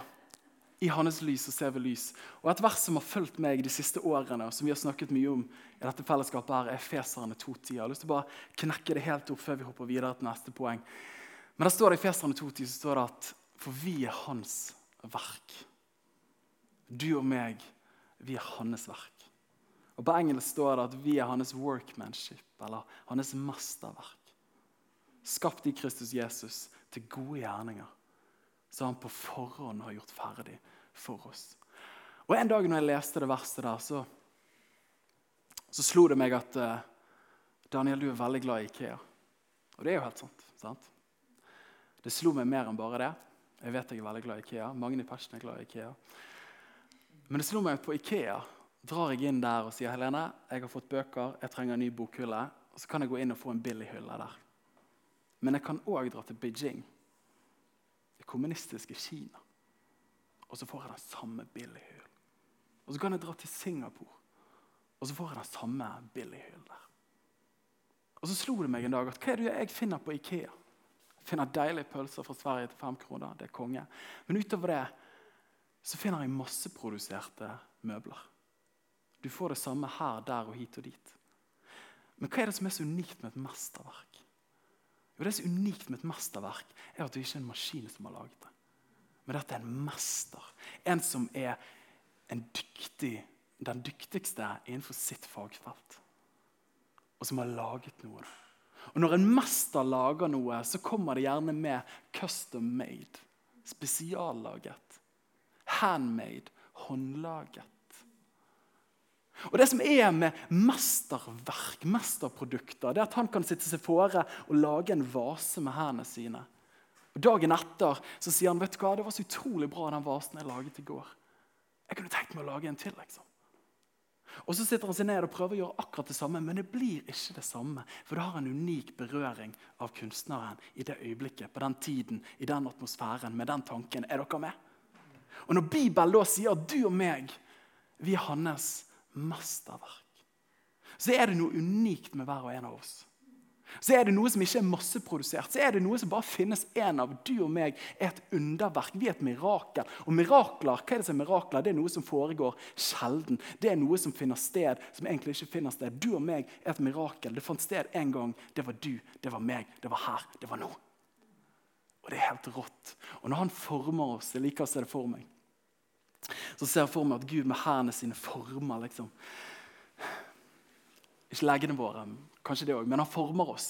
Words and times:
i 0.83 0.89
hans 0.91 1.21
lys 1.23 1.45
så 1.47 1.53
ser 1.53 1.71
vi 1.71 1.83
lys. 1.85 2.09
Og 2.41 2.49
Et 2.51 2.63
vers 2.65 2.79
som 2.81 2.97
har 2.99 3.05
fulgt 3.05 3.37
meg 3.39 3.61
de 3.63 3.71
siste 3.71 4.01
årene, 4.03 4.49
og 4.49 4.55
som 4.55 4.67
vi 4.67 4.73
har 4.73 4.79
snakket 4.81 5.13
mye 5.15 5.29
om, 5.31 5.45
i 5.77 5.85
dette 5.85 6.03
fellesskapet 6.03 6.55
her, 6.57 6.71
er 6.73 6.81
Feserne 6.83 7.37
2.10. 7.39 7.77
Jeg 7.77 7.83
har 7.83 7.91
lyst 7.91 8.03
til 8.03 8.09
å 8.09 8.15
bare 8.17 8.57
knekke 8.59 8.97
det 8.97 9.05
helt 9.05 9.31
opp 9.31 9.39
før 9.39 9.61
vi 9.61 9.67
hopper 9.69 9.87
videre 9.87 10.11
til 10.17 10.27
neste 10.27 10.51
poeng. 10.55 10.81
Men 11.55 11.69
der 11.69 11.75
står 11.77 11.93
det 11.93 12.01
i 12.01 12.03
Feserne 12.03 12.35
2.10 12.35 12.65
så 12.65 12.81
står 12.81 12.99
det 12.99 13.05
at 13.13 13.29
for 13.63 13.79
vi 13.79 13.95
er 14.09 14.19
hans 14.25 14.57
verk. 15.13 15.55
Du 16.89 17.13
og 17.15 17.23
meg 17.31 17.63
vi 18.23 18.37
er 18.37 18.51
hans 18.57 18.87
verk. 18.89 19.25
Og 19.95 20.05
På 20.05 20.15
engelsk 20.17 20.55
står 20.55 20.77
det 20.77 20.85
at 20.89 20.99
vi 21.03 21.17
er 21.19 21.29
hans 21.29 21.53
workmanship, 21.53 22.45
eller 22.63 22.85
hans 23.09 23.33
masterverk. 23.37 24.33
Skapt 25.23 25.67
i 25.69 25.75
Kristus 25.75 26.13
Jesus 26.13 26.67
til 26.91 27.05
gode 27.07 27.43
gjerninger, 27.43 27.89
som 28.73 28.89
han 28.89 28.99
på 28.99 29.11
forhånd 29.11 29.83
har 29.85 29.95
gjort 29.95 30.15
ferdig 30.15 30.57
for 30.93 31.29
oss. 31.29 31.53
Og 32.27 32.35
En 32.35 32.47
dag 32.47 32.65
når 32.67 32.81
jeg 32.81 32.89
leste 32.89 33.21
det 33.21 33.29
verset 33.29 33.63
der, 33.63 33.77
så, 33.83 34.03
så 35.69 35.85
slo 35.85 36.07
det 36.09 36.17
meg 36.17 36.33
at 36.35 36.57
uh, 36.57 36.81
Daniel, 37.71 37.99
du 37.99 38.09
er 38.09 38.17
veldig 38.17 38.41
glad 38.41 38.63
i 38.63 38.69
Ikea. 38.71 38.97
Og 39.77 39.85
det 39.85 39.93
er 39.93 39.99
jo 39.99 40.05
helt 40.05 40.23
sant. 40.23 40.45
sant? 40.61 40.89
Det 42.03 42.11
slo 42.11 42.33
meg 42.35 42.47
mer 42.49 42.69
enn 42.69 42.79
bare 42.79 43.01
det. 43.01 43.11
Jeg 43.63 43.73
vet 43.75 43.91
jeg 43.93 44.01
er 44.01 44.07
veldig 44.07 44.23
glad 44.25 44.39
i 44.39 44.45
Ikea. 44.45 44.69
Mange 44.75 44.99
i 44.99 45.07
Persen 45.07 45.37
er 45.37 45.43
glad 45.43 45.61
i 45.61 45.67
Ikea. 45.67 45.91
Men 47.33 47.41
det 47.41 47.47
slo 47.47 47.63
meg 47.65 47.79
på 47.81 47.95
Ikea 47.97 48.35
drar 48.85 49.09
jeg 49.09 49.25
inn 49.25 49.39
der 49.41 49.65
og 49.65 49.73
sier 49.73 49.89
Helene, 49.89 50.27
jeg 50.53 50.61
har 50.61 50.69
fått 50.69 50.85
bøker, 50.91 51.31
jeg 51.41 51.49
trenger 51.49 51.73
en 51.73 51.81
ny 51.81 51.87
bokhylle. 51.89 52.41
Og 52.69 52.77
så 52.77 52.91
kan 52.91 53.01
jeg 53.01 53.09
gå 53.09 53.17
inn 53.23 53.33
og 53.33 53.39
få 53.41 53.55
en 53.55 53.61
billig 53.65 53.87
hylle 53.89 54.17
der. 54.21 54.35
Men 55.41 55.57
jeg 55.57 55.63
kan 55.65 55.79
òg 55.89 56.11
dra 56.13 56.21
til 56.27 56.37
Beijing, 56.37 56.83
det 58.21 58.29
kommunistiske 58.29 58.93
Kina. 58.93 59.41
Og 60.45 60.61
så 60.61 60.69
får 60.69 60.85
jeg 60.85 60.93
den 60.93 61.03
samme 61.07 61.47
billighyllen. 61.57 62.13
Og 62.85 62.93
så 62.93 63.01
kan 63.01 63.17
jeg 63.17 63.25
dra 63.25 63.33
til 63.41 63.49
Singapore, 63.49 64.17
og 64.99 65.09
så 65.09 65.17
får 65.17 65.33
jeg 65.33 65.41
den 65.41 65.51
samme 65.55 65.91
billighyllen 66.13 66.67
der. 66.69 66.87
Og 68.21 68.29
så 68.29 68.37
slo 68.43 68.59
det 68.61 68.69
meg 68.75 68.85
en 68.85 68.93
dag 68.93 69.09
at 69.09 69.17
hva 69.17 69.33
er 69.33 69.41
det 69.41 69.55
jeg 69.55 69.73
finner 69.73 70.05
på 70.05 70.13
Ikea? 70.19 70.53
Jeg 71.17 71.31
finner 71.33 71.49
deilige 71.49 71.89
pølser 71.89 72.29
fra 72.29 72.37
Sverige 72.37 72.69
til 72.69 72.85
fem 72.85 73.01
kroner. 73.07 73.33
Det 73.39 73.49
er 73.49 73.57
konge. 73.57 73.87
Men 74.27 74.37
utover 74.37 74.75
det 74.75 74.83
så 75.83 75.99
finner 75.99 76.23
jeg 76.23 76.31
masseproduserte 76.31 77.49
møbler. 77.83 78.19
Du 79.23 79.29
får 79.31 79.53
det 79.53 79.59
samme 79.59 79.87
her, 79.99 80.23
der 80.27 80.49
og 80.51 80.55
hit 80.55 80.77
og 80.79 80.87
dit. 80.87 81.13
Men 82.19 82.31
hva 82.31 82.43
er 82.43 82.49
det 82.49 82.55
som 82.57 82.67
er 82.67 82.75
så 82.75 82.85
unikt 82.87 83.21
med 83.23 83.33
et 83.33 83.43
mesterverk? 83.43 84.19
Jo, 85.17 85.23
Det 85.23 85.33
som 85.35 85.45
er 85.45 85.59
unikt 85.59 85.89
med 85.89 85.99
et 85.99 86.07
mesterverk, 86.07 86.73
er 86.95 87.03
at 87.03 87.13
det 87.13 87.23
ikke 87.23 87.37
er 87.37 87.41
en 87.41 87.51
maskin 87.51 87.89
som 87.89 88.05
har 88.05 88.15
laget 88.15 88.39
det. 88.41 88.51
Men 89.25 89.37
dette 89.37 89.55
er 89.55 89.63
en 89.63 89.83
mester. 89.85 90.47
En 90.85 91.03
som 91.03 91.29
er 91.33 91.55
en 92.31 92.41
dyktig, 92.55 93.23
den 93.59 93.83
dyktigste 93.83 94.47
innenfor 94.65 94.95
sitt 94.97 95.25
fagfelt. 95.25 95.99
Og 97.19 97.27
som 97.27 97.39
har 97.39 97.51
laget 97.51 98.03
noe. 98.03 98.23
Og 98.93 98.99
Når 98.99 99.13
en 99.15 99.29
mester 99.35 99.83
lager 99.83 100.27
noe, 100.27 100.63
så 100.63 100.79
kommer 100.83 101.15
det 101.15 101.23
gjerne 101.23 101.53
med 101.55 101.81
custom 102.11 102.63
made. 102.63 103.19
Spesiallaget 103.63 104.92
handmade, 105.83 106.51
håndlaget. 106.87 107.69
Og 109.51 109.57
Det 109.59 109.67
som 109.67 109.81
er 109.81 110.11
med 110.15 110.37
mesterverk, 110.49 111.83
mesterprodukter, 111.83 112.93
det 112.93 113.01
er 113.01 113.09
at 113.09 113.17
han 113.19 113.27
kan 113.27 113.43
sitte 113.43 113.67
seg 113.67 113.81
fore 113.83 114.23
og 114.47 114.55
lage 114.55 114.93
en 114.95 115.03
vase 115.03 115.61
med 115.63 115.75
hendene 115.75 116.07
sine. 116.07 116.43
Og 117.13 117.21
Dagen 117.21 117.53
etter 117.53 117.99
så 118.19 118.31
sier 118.31 118.53
han 118.53 118.61
vet 118.61 118.77
du 118.77 118.79
hva, 118.81 118.95
det 118.97 119.05
var 119.05 119.13
så 119.13 119.25
utrolig 119.25 119.69
bra 119.69 119.91
den 119.93 120.05
vasen 120.05 120.39
jeg 120.39 120.49
laget 120.49 120.79
i 120.79 120.87
går. 120.87 121.11
Jeg 121.89 121.99
kunne 121.99 122.13
tenkt 122.13 122.33
meg 122.33 122.45
å 122.45 122.51
lage 122.53 122.69
en 122.71 122.79
til. 122.79 122.95
liksom. 122.97 123.25
Og 124.47 124.55
Så 124.55 124.65
sitter 124.65 124.89
han 124.89 124.97
seg 124.97 125.09
ned 125.09 125.27
og 125.27 125.33
prøver 125.33 125.57
å 125.57 125.59
gjøre 125.59 125.83
akkurat 125.83 126.09
det 126.09 126.17
samme, 126.17 126.41
men 126.41 126.57
det 126.57 126.71
blir 126.71 127.03
ikke 127.05 127.35
det 127.37 127.45
samme. 127.45 127.83
For 128.07 128.17
det 128.17 128.25
har 128.25 128.39
en 128.39 128.49
unik 128.49 128.95
berøring 128.97 129.53
av 129.83 129.93
kunstneren 129.93 130.61
i 130.73 130.85
det 130.87 130.97
øyeblikket, 131.03 131.53
på 131.53 131.61
den 131.61 131.75
tiden, 131.75 132.23
i 132.39 132.49
den 132.49 132.69
atmosfæren, 132.71 133.35
med 133.37 133.51
den 133.51 133.61
tanken. 133.67 134.07
Er 134.09 134.23
dere 134.23 134.39
med? 134.41 134.63
Og 135.47 135.55
Når 135.57 135.69
Bibelen 135.69 136.13
da 136.15 136.23
sier 136.27 136.53
at 136.53 136.67
du 136.69 136.79
og 136.87 136.95
meg 136.95 137.31
Vi 138.03 138.15
er 138.17 138.25
hans 138.25 138.85
mesterverk. 139.13 140.01
Så 140.97 141.13
er 141.15 141.29
det 141.29 141.37
noe 141.37 141.55
unikt 141.55 142.15
med 142.15 142.27
hver 142.27 142.45
og 142.47 142.53
en 142.53 142.69
av 142.69 142.77
oss. 142.77 143.03
Så 143.81 143.95
er 143.97 144.05
det 144.05 144.13
noe 144.13 144.29
som 144.29 144.41
ikke 144.43 144.59
er 144.59 144.67
masseprodusert. 144.67 145.53
Så 145.53 145.61
er 145.63 145.75
det 145.75 145.81
noe 145.83 145.97
som 145.99 146.11
bare 146.11 146.25
finnes 146.27 146.65
én 146.77 147.01
av. 147.01 147.15
Du 147.25 147.33
og 147.45 147.51
meg 147.53 147.77
er 147.97 148.11
et 148.11 148.21
underverk. 148.35 148.93
Vi 148.99 149.09
er 149.09 149.15
et 149.15 149.25
mirakel. 149.25 149.89
Og 150.05 150.13
mirakler, 150.15 150.83
hva 150.83 150.95
er 150.95 151.01
det 151.01 151.07
som 151.07 151.17
er 151.17 151.23
mirakler? 151.23 151.65
Det 151.65 151.73
er 151.73 151.79
noe 151.79 151.91
som 151.91 152.05
foregår 152.05 152.57
sjelden. 152.75 153.39
Det 153.61 153.71
er 153.71 153.79
noe 153.79 153.97
som 154.01 154.13
finner 154.15 154.39
sted 154.39 154.81
som 154.93 155.09
egentlig 155.09 155.37
ikke 155.37 155.55
finner 155.57 155.73
sted. 155.73 155.97
Du 155.97 156.13
og 156.13 156.23
meg 156.25 156.49
er 156.61 156.73
et 156.75 156.83
mirakel. 156.85 157.33
Det 157.35 157.45
fant 157.45 157.63
sted 157.63 157.89
en 157.97 158.13
gang. 158.13 158.37
Det 158.53 158.65
var 158.67 158.77
du, 158.77 158.93
det 159.21 159.33
var 159.33 159.43
meg, 159.43 159.69
det 159.81 159.91
var 159.91 160.05
her, 160.05 160.27
det 160.39 160.51
var 160.51 160.61
nå. 160.61 160.69
Og 162.03 162.11
det 162.11 162.19
er 162.19 162.27
helt 162.29 162.49
rått. 162.53 162.97
Og 163.21 163.31
når 163.31 163.45
han 163.45 163.53
former 163.53 164.17
oss, 164.17 164.33
jeg 164.35 164.43
liker 164.43 164.67
å 164.67 164.69
se 164.69 164.83
det 164.83 164.91
for 164.91 165.07
meg, 165.09 165.23
så 166.29 166.65
ser 166.65 166.83
jeg 166.83 166.91
for 166.93 167.07
meg 167.07 167.21
at 167.21 167.29
Gud 167.29 167.49
med 167.49 167.59
hendene 167.63 167.95
sine 167.95 168.17
former 168.17 168.85
liksom. 168.85 169.09
Ikke 171.33 171.47
leggene 171.47 171.77
våre, 171.77 172.05
kanskje 172.45 172.69
det 172.69 172.75
også, 172.77 172.89
men 172.89 173.01
han 173.01 173.09
former 173.09 173.53
oss. 173.55 173.69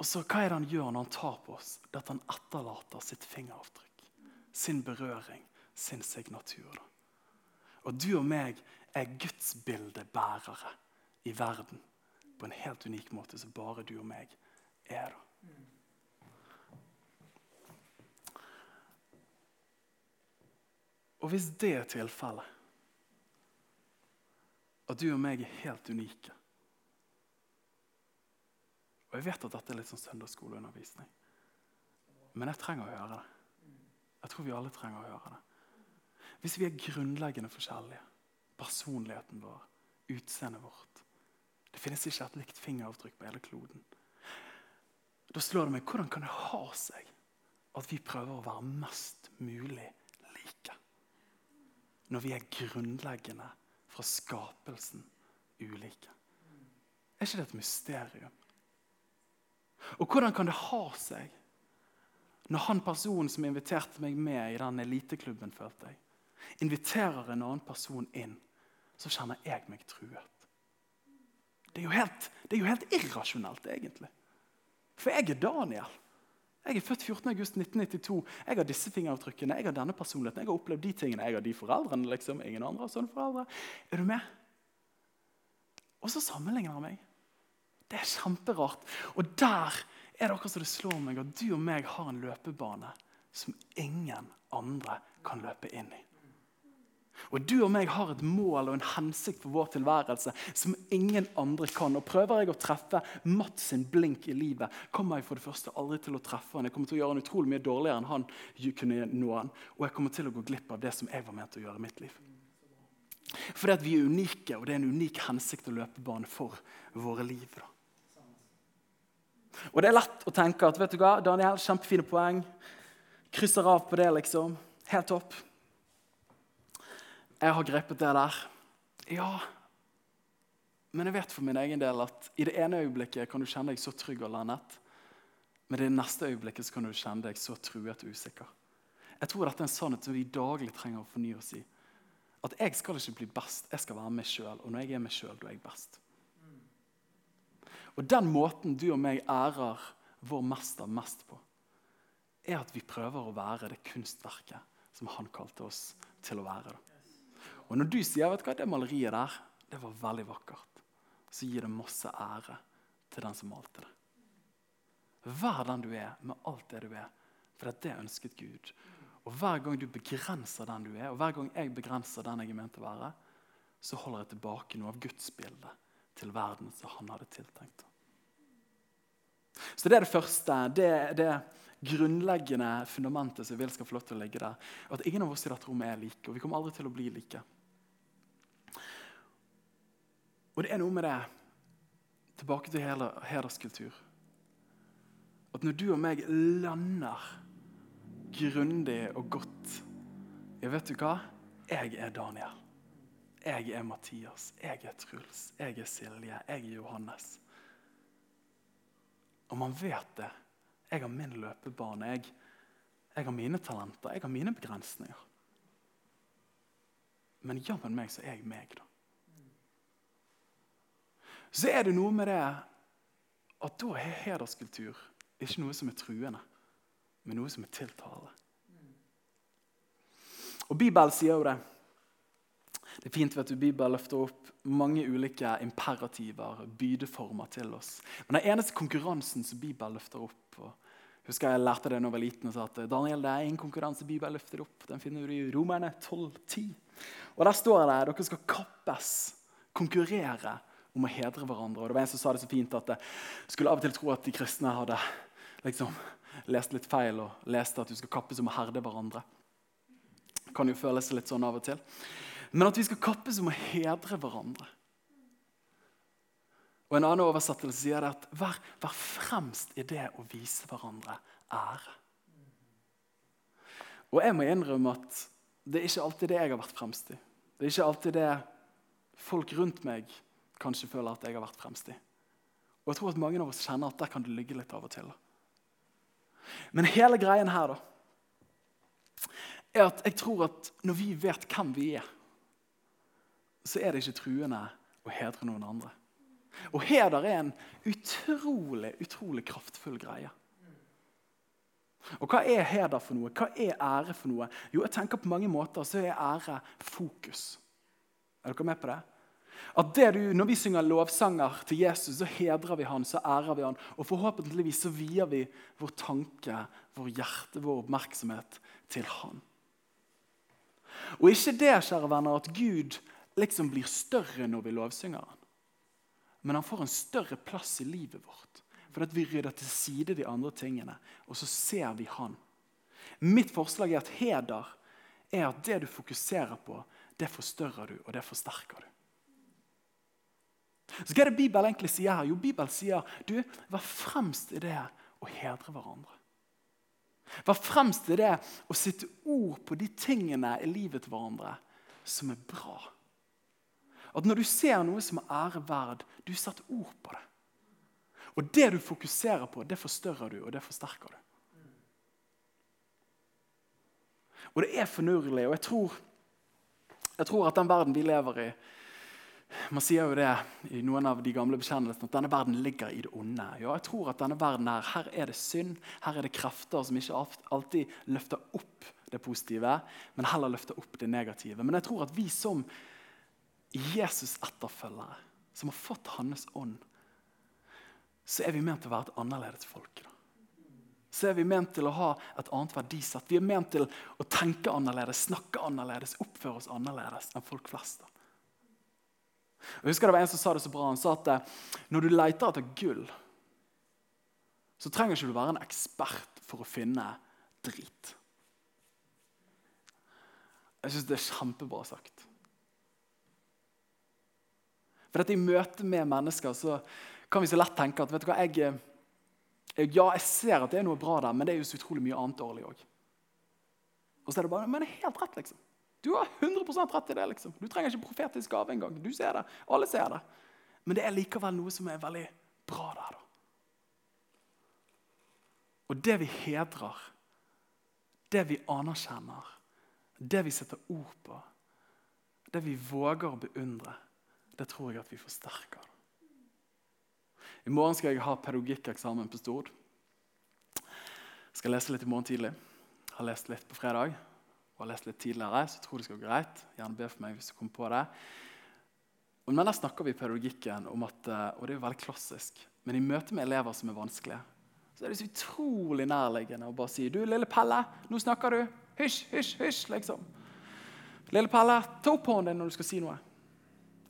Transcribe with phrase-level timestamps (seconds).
[0.00, 1.76] Og så Hva er det han gjør når han tar på oss?
[1.84, 4.06] Det er at han etterlater sitt fingeravtrykk.
[4.52, 6.72] Sin berøring, sin signatur.
[6.74, 6.86] Da.
[7.84, 8.58] Og du og meg
[8.94, 10.72] er gudsbildebærere
[11.28, 11.80] i verden
[12.38, 14.32] på en helt unik måte som bare du og meg
[14.90, 15.12] er.
[15.12, 15.52] da.
[21.22, 22.48] Og hvis det er tilfellet,
[24.90, 26.34] at du og meg er helt unike
[29.12, 31.08] Og jeg vet at dette er litt sånn søndagsskoleundervisning,
[32.32, 33.74] men jeg trenger å høre det.
[34.22, 35.40] Jeg tror vi alle trenger å høre det.
[36.40, 38.00] Hvis vi er grunnleggende forskjellige,
[38.56, 39.60] personligheten vår,
[40.16, 41.02] utseendet vårt
[41.72, 43.84] Det finnes ikke et likt fingeravtrykk på hele kloden.
[45.32, 47.12] Da slår det meg hvordan kan det ha seg
[47.80, 49.88] at vi prøver å være mest mulig?
[52.12, 53.48] Når vi er grunnleggende
[53.92, 55.04] fra skapelsen
[55.60, 56.10] ulike.
[57.18, 58.34] Er ikke det et mysterium?
[59.98, 61.38] Og hvordan kan det ha seg
[62.52, 65.98] når han personen som inviterte meg med i den eliteklubben, følte jeg,
[66.66, 68.34] inviterer en annen person inn,
[68.98, 70.28] så kjenner jeg meg truet?
[71.72, 74.10] Det er jo helt, det er jo helt irrasjonelt, egentlig.
[75.00, 75.94] For jeg er Daniel.
[76.62, 78.18] Jeg er født 14.8.1992.
[78.46, 81.42] Jeg har disse fingeravtrykkene, jeg har denne personligheten, jeg har opplevd de tingene, jeg har
[81.42, 82.10] de foreldrene.
[82.12, 82.42] liksom.
[82.46, 83.46] Ingen andre har sånne foreldre.
[83.90, 84.28] Er du med?
[86.02, 87.02] Og så sammenligner han meg.
[87.90, 88.86] Det er kjemperart.
[89.18, 89.82] Og der
[90.18, 92.94] er det akkurat som det slår meg at du og meg har en løpebane
[93.32, 96.02] som ingen andre kan løpe inn i.
[97.30, 101.28] Og du og meg har et mål og en hensikt for vår tilværelse som ingen
[101.38, 101.96] andre kan.
[101.98, 105.74] Og Prøver jeg å treffe Mats sin blink i livet, kommer jeg for det første
[105.78, 106.68] aldri til å treffe han.
[106.68, 108.28] Jeg kommer til å gjøre han utrolig mye dårligere enn han
[108.82, 109.52] kunne nå han.
[109.78, 111.78] Og jeg kommer til å gå glipp av det som jeg var ment å gjøre
[111.78, 112.16] i mitt liv.
[113.32, 116.58] Fordi at vi er unike, og det er en unik hensikt og løpebane for
[117.00, 117.46] våre liv.
[117.56, 117.68] da.
[119.72, 122.42] Og det er lett å tenke at vet du hva, Daniel, kjempefine poeng.
[123.32, 124.56] Krysser av på det, liksom.
[124.92, 125.36] Helt topp.
[127.42, 128.36] Jeg har grepet det der.
[129.10, 129.32] Ja,
[130.92, 133.72] men jeg vet for min egen del at i det ene øyeblikket kan du kjenne
[133.72, 134.76] deg så trygg og landet.
[135.66, 138.50] Men i det neste øyeblikket kan du kjenne deg så truet og usikker.
[139.22, 141.62] Jeg tror dette er en sannhet som vi daglig trenger å fornye oss i.
[142.44, 144.60] At jeg skal ikke bli best, jeg skal være meg sjøl.
[144.60, 145.98] Og når jeg er meg sjøl, da er jeg best.
[147.96, 149.82] Og den måten du og meg ærer
[150.28, 151.40] vår mester mest på,
[152.44, 156.74] er at vi prøver å være det kunstverket som han kalte oss til å være.
[156.74, 156.91] Da.
[157.72, 159.34] Og når du sier vet du hva, det maleriet der,
[159.72, 160.82] det var veldig vakkert,
[161.32, 162.58] så gir det masse ære
[163.12, 163.92] til den som malte det.
[165.40, 167.06] Vær den du er, med alt det du er.
[167.56, 168.72] For det ønsket Gud.
[169.22, 172.52] Og Hver gang du begrenser den du er, og hver gang jeg begrenser den jeg
[172.52, 173.12] er ment å være,
[173.82, 175.80] så holder jeg tilbake noe av gudsbildet
[176.18, 177.86] til verden som han hadde tiltenkt.
[179.76, 180.58] Så Det er det første.
[180.74, 181.30] Det, det
[181.82, 184.54] grunnleggende fundamentet som jeg vil skal få lov til å ligge der.
[184.94, 186.94] At ingen av oss i dette rommet er like, og vi kommer aldri til å
[186.94, 187.42] bli like.
[190.52, 191.20] Og det er noe med det
[192.42, 192.82] Tilbake til
[193.28, 193.94] hederskultur.
[195.54, 197.20] At når du og meg lander
[198.34, 199.76] grundig og godt
[200.62, 201.16] Ja, vet du hva?
[201.70, 202.58] Jeg er Daniel.
[203.44, 204.52] Jeg er Mathias.
[204.62, 205.52] Jeg er Truls.
[205.58, 206.38] Jeg er Silje.
[206.48, 207.40] Jeg er Johannes.
[209.50, 210.30] Og man vet det.
[210.90, 212.12] Jeg har min løpebane.
[212.14, 212.24] Jeg,
[213.16, 214.12] jeg har mine talenter.
[214.14, 215.26] Jeg har mine begrensninger.
[217.42, 218.91] Men jammen meg så er jeg meg, da
[221.52, 222.42] så er det noe med det
[223.62, 224.96] at da er hederskultur
[225.42, 226.40] ikke noe som er truende,
[227.26, 228.30] men noe som er tiltalende.
[230.70, 231.56] Og Bibelen sier jo det.
[233.02, 237.96] Det er fint at du, Bibelen løfter opp mange ulike imperativer, bydeformer, til oss.
[238.28, 240.70] Men den eneste konkurransen som Bibelen løfter opp og
[241.26, 243.58] husker Jeg lærte det da jeg var liten og sa at Daniel, det er en
[243.58, 244.86] konkurranse Bibelen løfter opp.
[244.88, 246.72] Den finner du i Romerne 12,10.
[247.36, 249.10] Og Der står det dere skal kappes,
[249.72, 250.58] konkurrere
[250.92, 251.82] om å hedre hverandre.
[251.82, 253.94] Og det var En som sa det så fint at jeg skulle av og til
[253.96, 254.98] tro at de kristne hadde
[255.64, 255.94] liksom,
[256.52, 259.22] lest litt feil og leste at du skal kappes om å herde hverandre.
[260.42, 261.80] Det kan jo føles litt sånn av og til.
[262.52, 264.68] Men at vi skal kappes om å hedre hverandre.
[266.92, 271.16] Og En annen oversettelse sier det at vær, vær fremst i det å vise hverandre
[271.48, 271.94] ære.
[274.12, 275.22] Og jeg må innrømme at
[275.64, 277.16] det er ikke alltid det jeg har vært fremst i.
[277.56, 278.32] Det er ikke alltid det
[279.22, 280.12] folk rundt meg
[280.62, 281.96] kanskje føler at jeg har vært fremst i.
[282.82, 284.86] Og jeg tror at mange av oss kjenner at der kan det ligge litt av
[284.86, 285.08] og til.
[286.74, 287.78] Men hele greien her da,
[289.72, 292.06] er at jeg tror at når vi vet hvem vi er,
[293.64, 294.60] så er det ikke truende
[295.06, 295.92] å hedre noen andre.
[296.74, 297.52] Og heder er en
[297.88, 300.30] utrolig, utrolig kraftfull greie.
[302.18, 303.30] Og hva er heder for noe?
[303.30, 304.48] Hva er ære for noe?
[304.74, 307.60] Jo, jeg tenker På mange måter så er ære fokus.
[308.42, 308.98] Er dere med på det?
[309.74, 313.62] At du, Når vi synger lovsanger til Jesus, så hedrer vi han, så ærer vi
[313.62, 313.78] han.
[313.96, 315.46] Og forhåpentligvis så vier vi
[315.78, 318.60] vår tanke, vår hjerte, vår oppmerksomhet
[318.92, 319.40] til han.
[321.20, 322.98] Og ikke det, kjære venner, at Gud
[323.40, 325.40] liksom blir større når vi lovsynger han.
[326.42, 328.62] Men han får en større plass i livet vårt.
[328.92, 332.36] For at vi rydder til side de andre tingene, og så ser vi han.
[333.24, 334.72] Mitt forslag er at heder
[335.32, 336.82] er at det du fokuserer på,
[337.16, 338.91] det forstørrer du, og det forsterker du.
[341.00, 342.28] Så Hva er det Bibelen egentlig sier her?
[342.28, 343.38] Jo, Bibelen sier du,
[343.72, 344.76] vær fremst i det
[345.22, 346.18] å hedre hverandre.
[347.46, 348.34] Vær fremst i det
[348.68, 351.54] å sitte ord på de tingene i livet til hverandre
[352.04, 352.76] som er bra.
[354.12, 357.22] At når du ser noe som er ære verd, du setter ord på det.
[358.36, 361.18] Og det du fokuserer på, det forstørrer du, og det forsterker du.
[364.52, 365.96] Og det er fornurlig, og jeg tror,
[367.16, 368.48] jeg tror at den verden vi lever i,
[369.70, 370.30] man sier jo det
[370.74, 373.46] i noen av de gamle bekjennelsene at denne verden ligger i det onde.
[373.62, 376.84] Ja, jeg tror at denne verden her, her er det synd, her er det krefter
[376.86, 379.74] som ikke alltid løfter opp det positive,
[380.16, 381.60] men heller løfter opp det negative.
[381.62, 382.64] Men jeg tror at vi som
[383.72, 385.20] Jesus-etterfølgere,
[385.52, 386.78] som har fått Hans ånd,
[388.24, 390.02] så er vi ment til å være et annerledes folk.
[390.04, 390.12] Da.
[391.12, 392.10] Så er vi ment til å ha
[392.40, 393.28] et annet verdisett.
[393.28, 398.00] Vi er ment til å tenke annerledes, snakke annerledes, oppføre oss annerledes enn folk flest.
[398.00, 398.11] Da.
[399.82, 400.88] Jeg husker Det var en som sa det så bra.
[400.88, 401.52] Han sa at eh,
[401.94, 403.04] når du leter etter gull,
[404.82, 407.04] så trenger ikke du være en ekspert for å finne
[407.62, 408.14] drit.
[410.82, 412.24] Jeg syns det er kjempebra sagt.
[415.12, 416.80] For dette I møte med mennesker så
[417.32, 418.72] kan vi så lett tenke at vet du hva, jeg,
[419.76, 421.78] jeg, ja, jeg ser at det er noe bra der, men det er jo så
[421.78, 422.82] utrolig mye annet dårlig òg.
[424.26, 425.60] Og så er det bare Men det er helt rett, liksom.
[426.02, 427.26] Du har 100 rett i det.
[427.26, 427.52] liksom.
[427.58, 429.02] Du trenger ikke profetisk gave engang.
[429.02, 429.44] Du ser det.
[429.66, 430.20] Alle ser det.
[430.84, 432.24] Men det er likevel noe som er veldig
[432.66, 433.14] bra der.
[433.14, 433.20] da.
[435.92, 436.98] Og det vi hedrer,
[438.34, 439.52] det vi anerkjenner,
[440.18, 441.38] det vi setter ord på,
[442.50, 443.94] det vi våger å beundre,
[444.58, 445.86] det tror jeg at vi forsterker.
[447.62, 449.70] I morgen skal jeg ha pedagogikkeksamen på Stord.
[450.82, 452.50] Jeg skal lese litt i morgen tidlig.
[453.06, 454.16] Jeg har lest litt på fredag
[454.82, 456.62] og har lest litt tidligere, så tror det skal gå greit.
[456.74, 458.00] Gjerne be for meg hvis du kommer på det.
[459.46, 462.58] Men der snakker vi i pedagogikken om at, eh, og det er jo veldig klassisk,
[462.82, 464.40] men i møte med elever som er vanskelige,
[464.98, 467.78] så er det så utrolig nærliggende å bare si du, lille Pelle,
[468.10, 468.60] nå snakker du.
[468.98, 469.82] Hysj, hysj, hysj.
[469.94, 470.22] liksom.
[471.30, 473.16] Lille Pelle, ta opp hånden din når du skal si noe.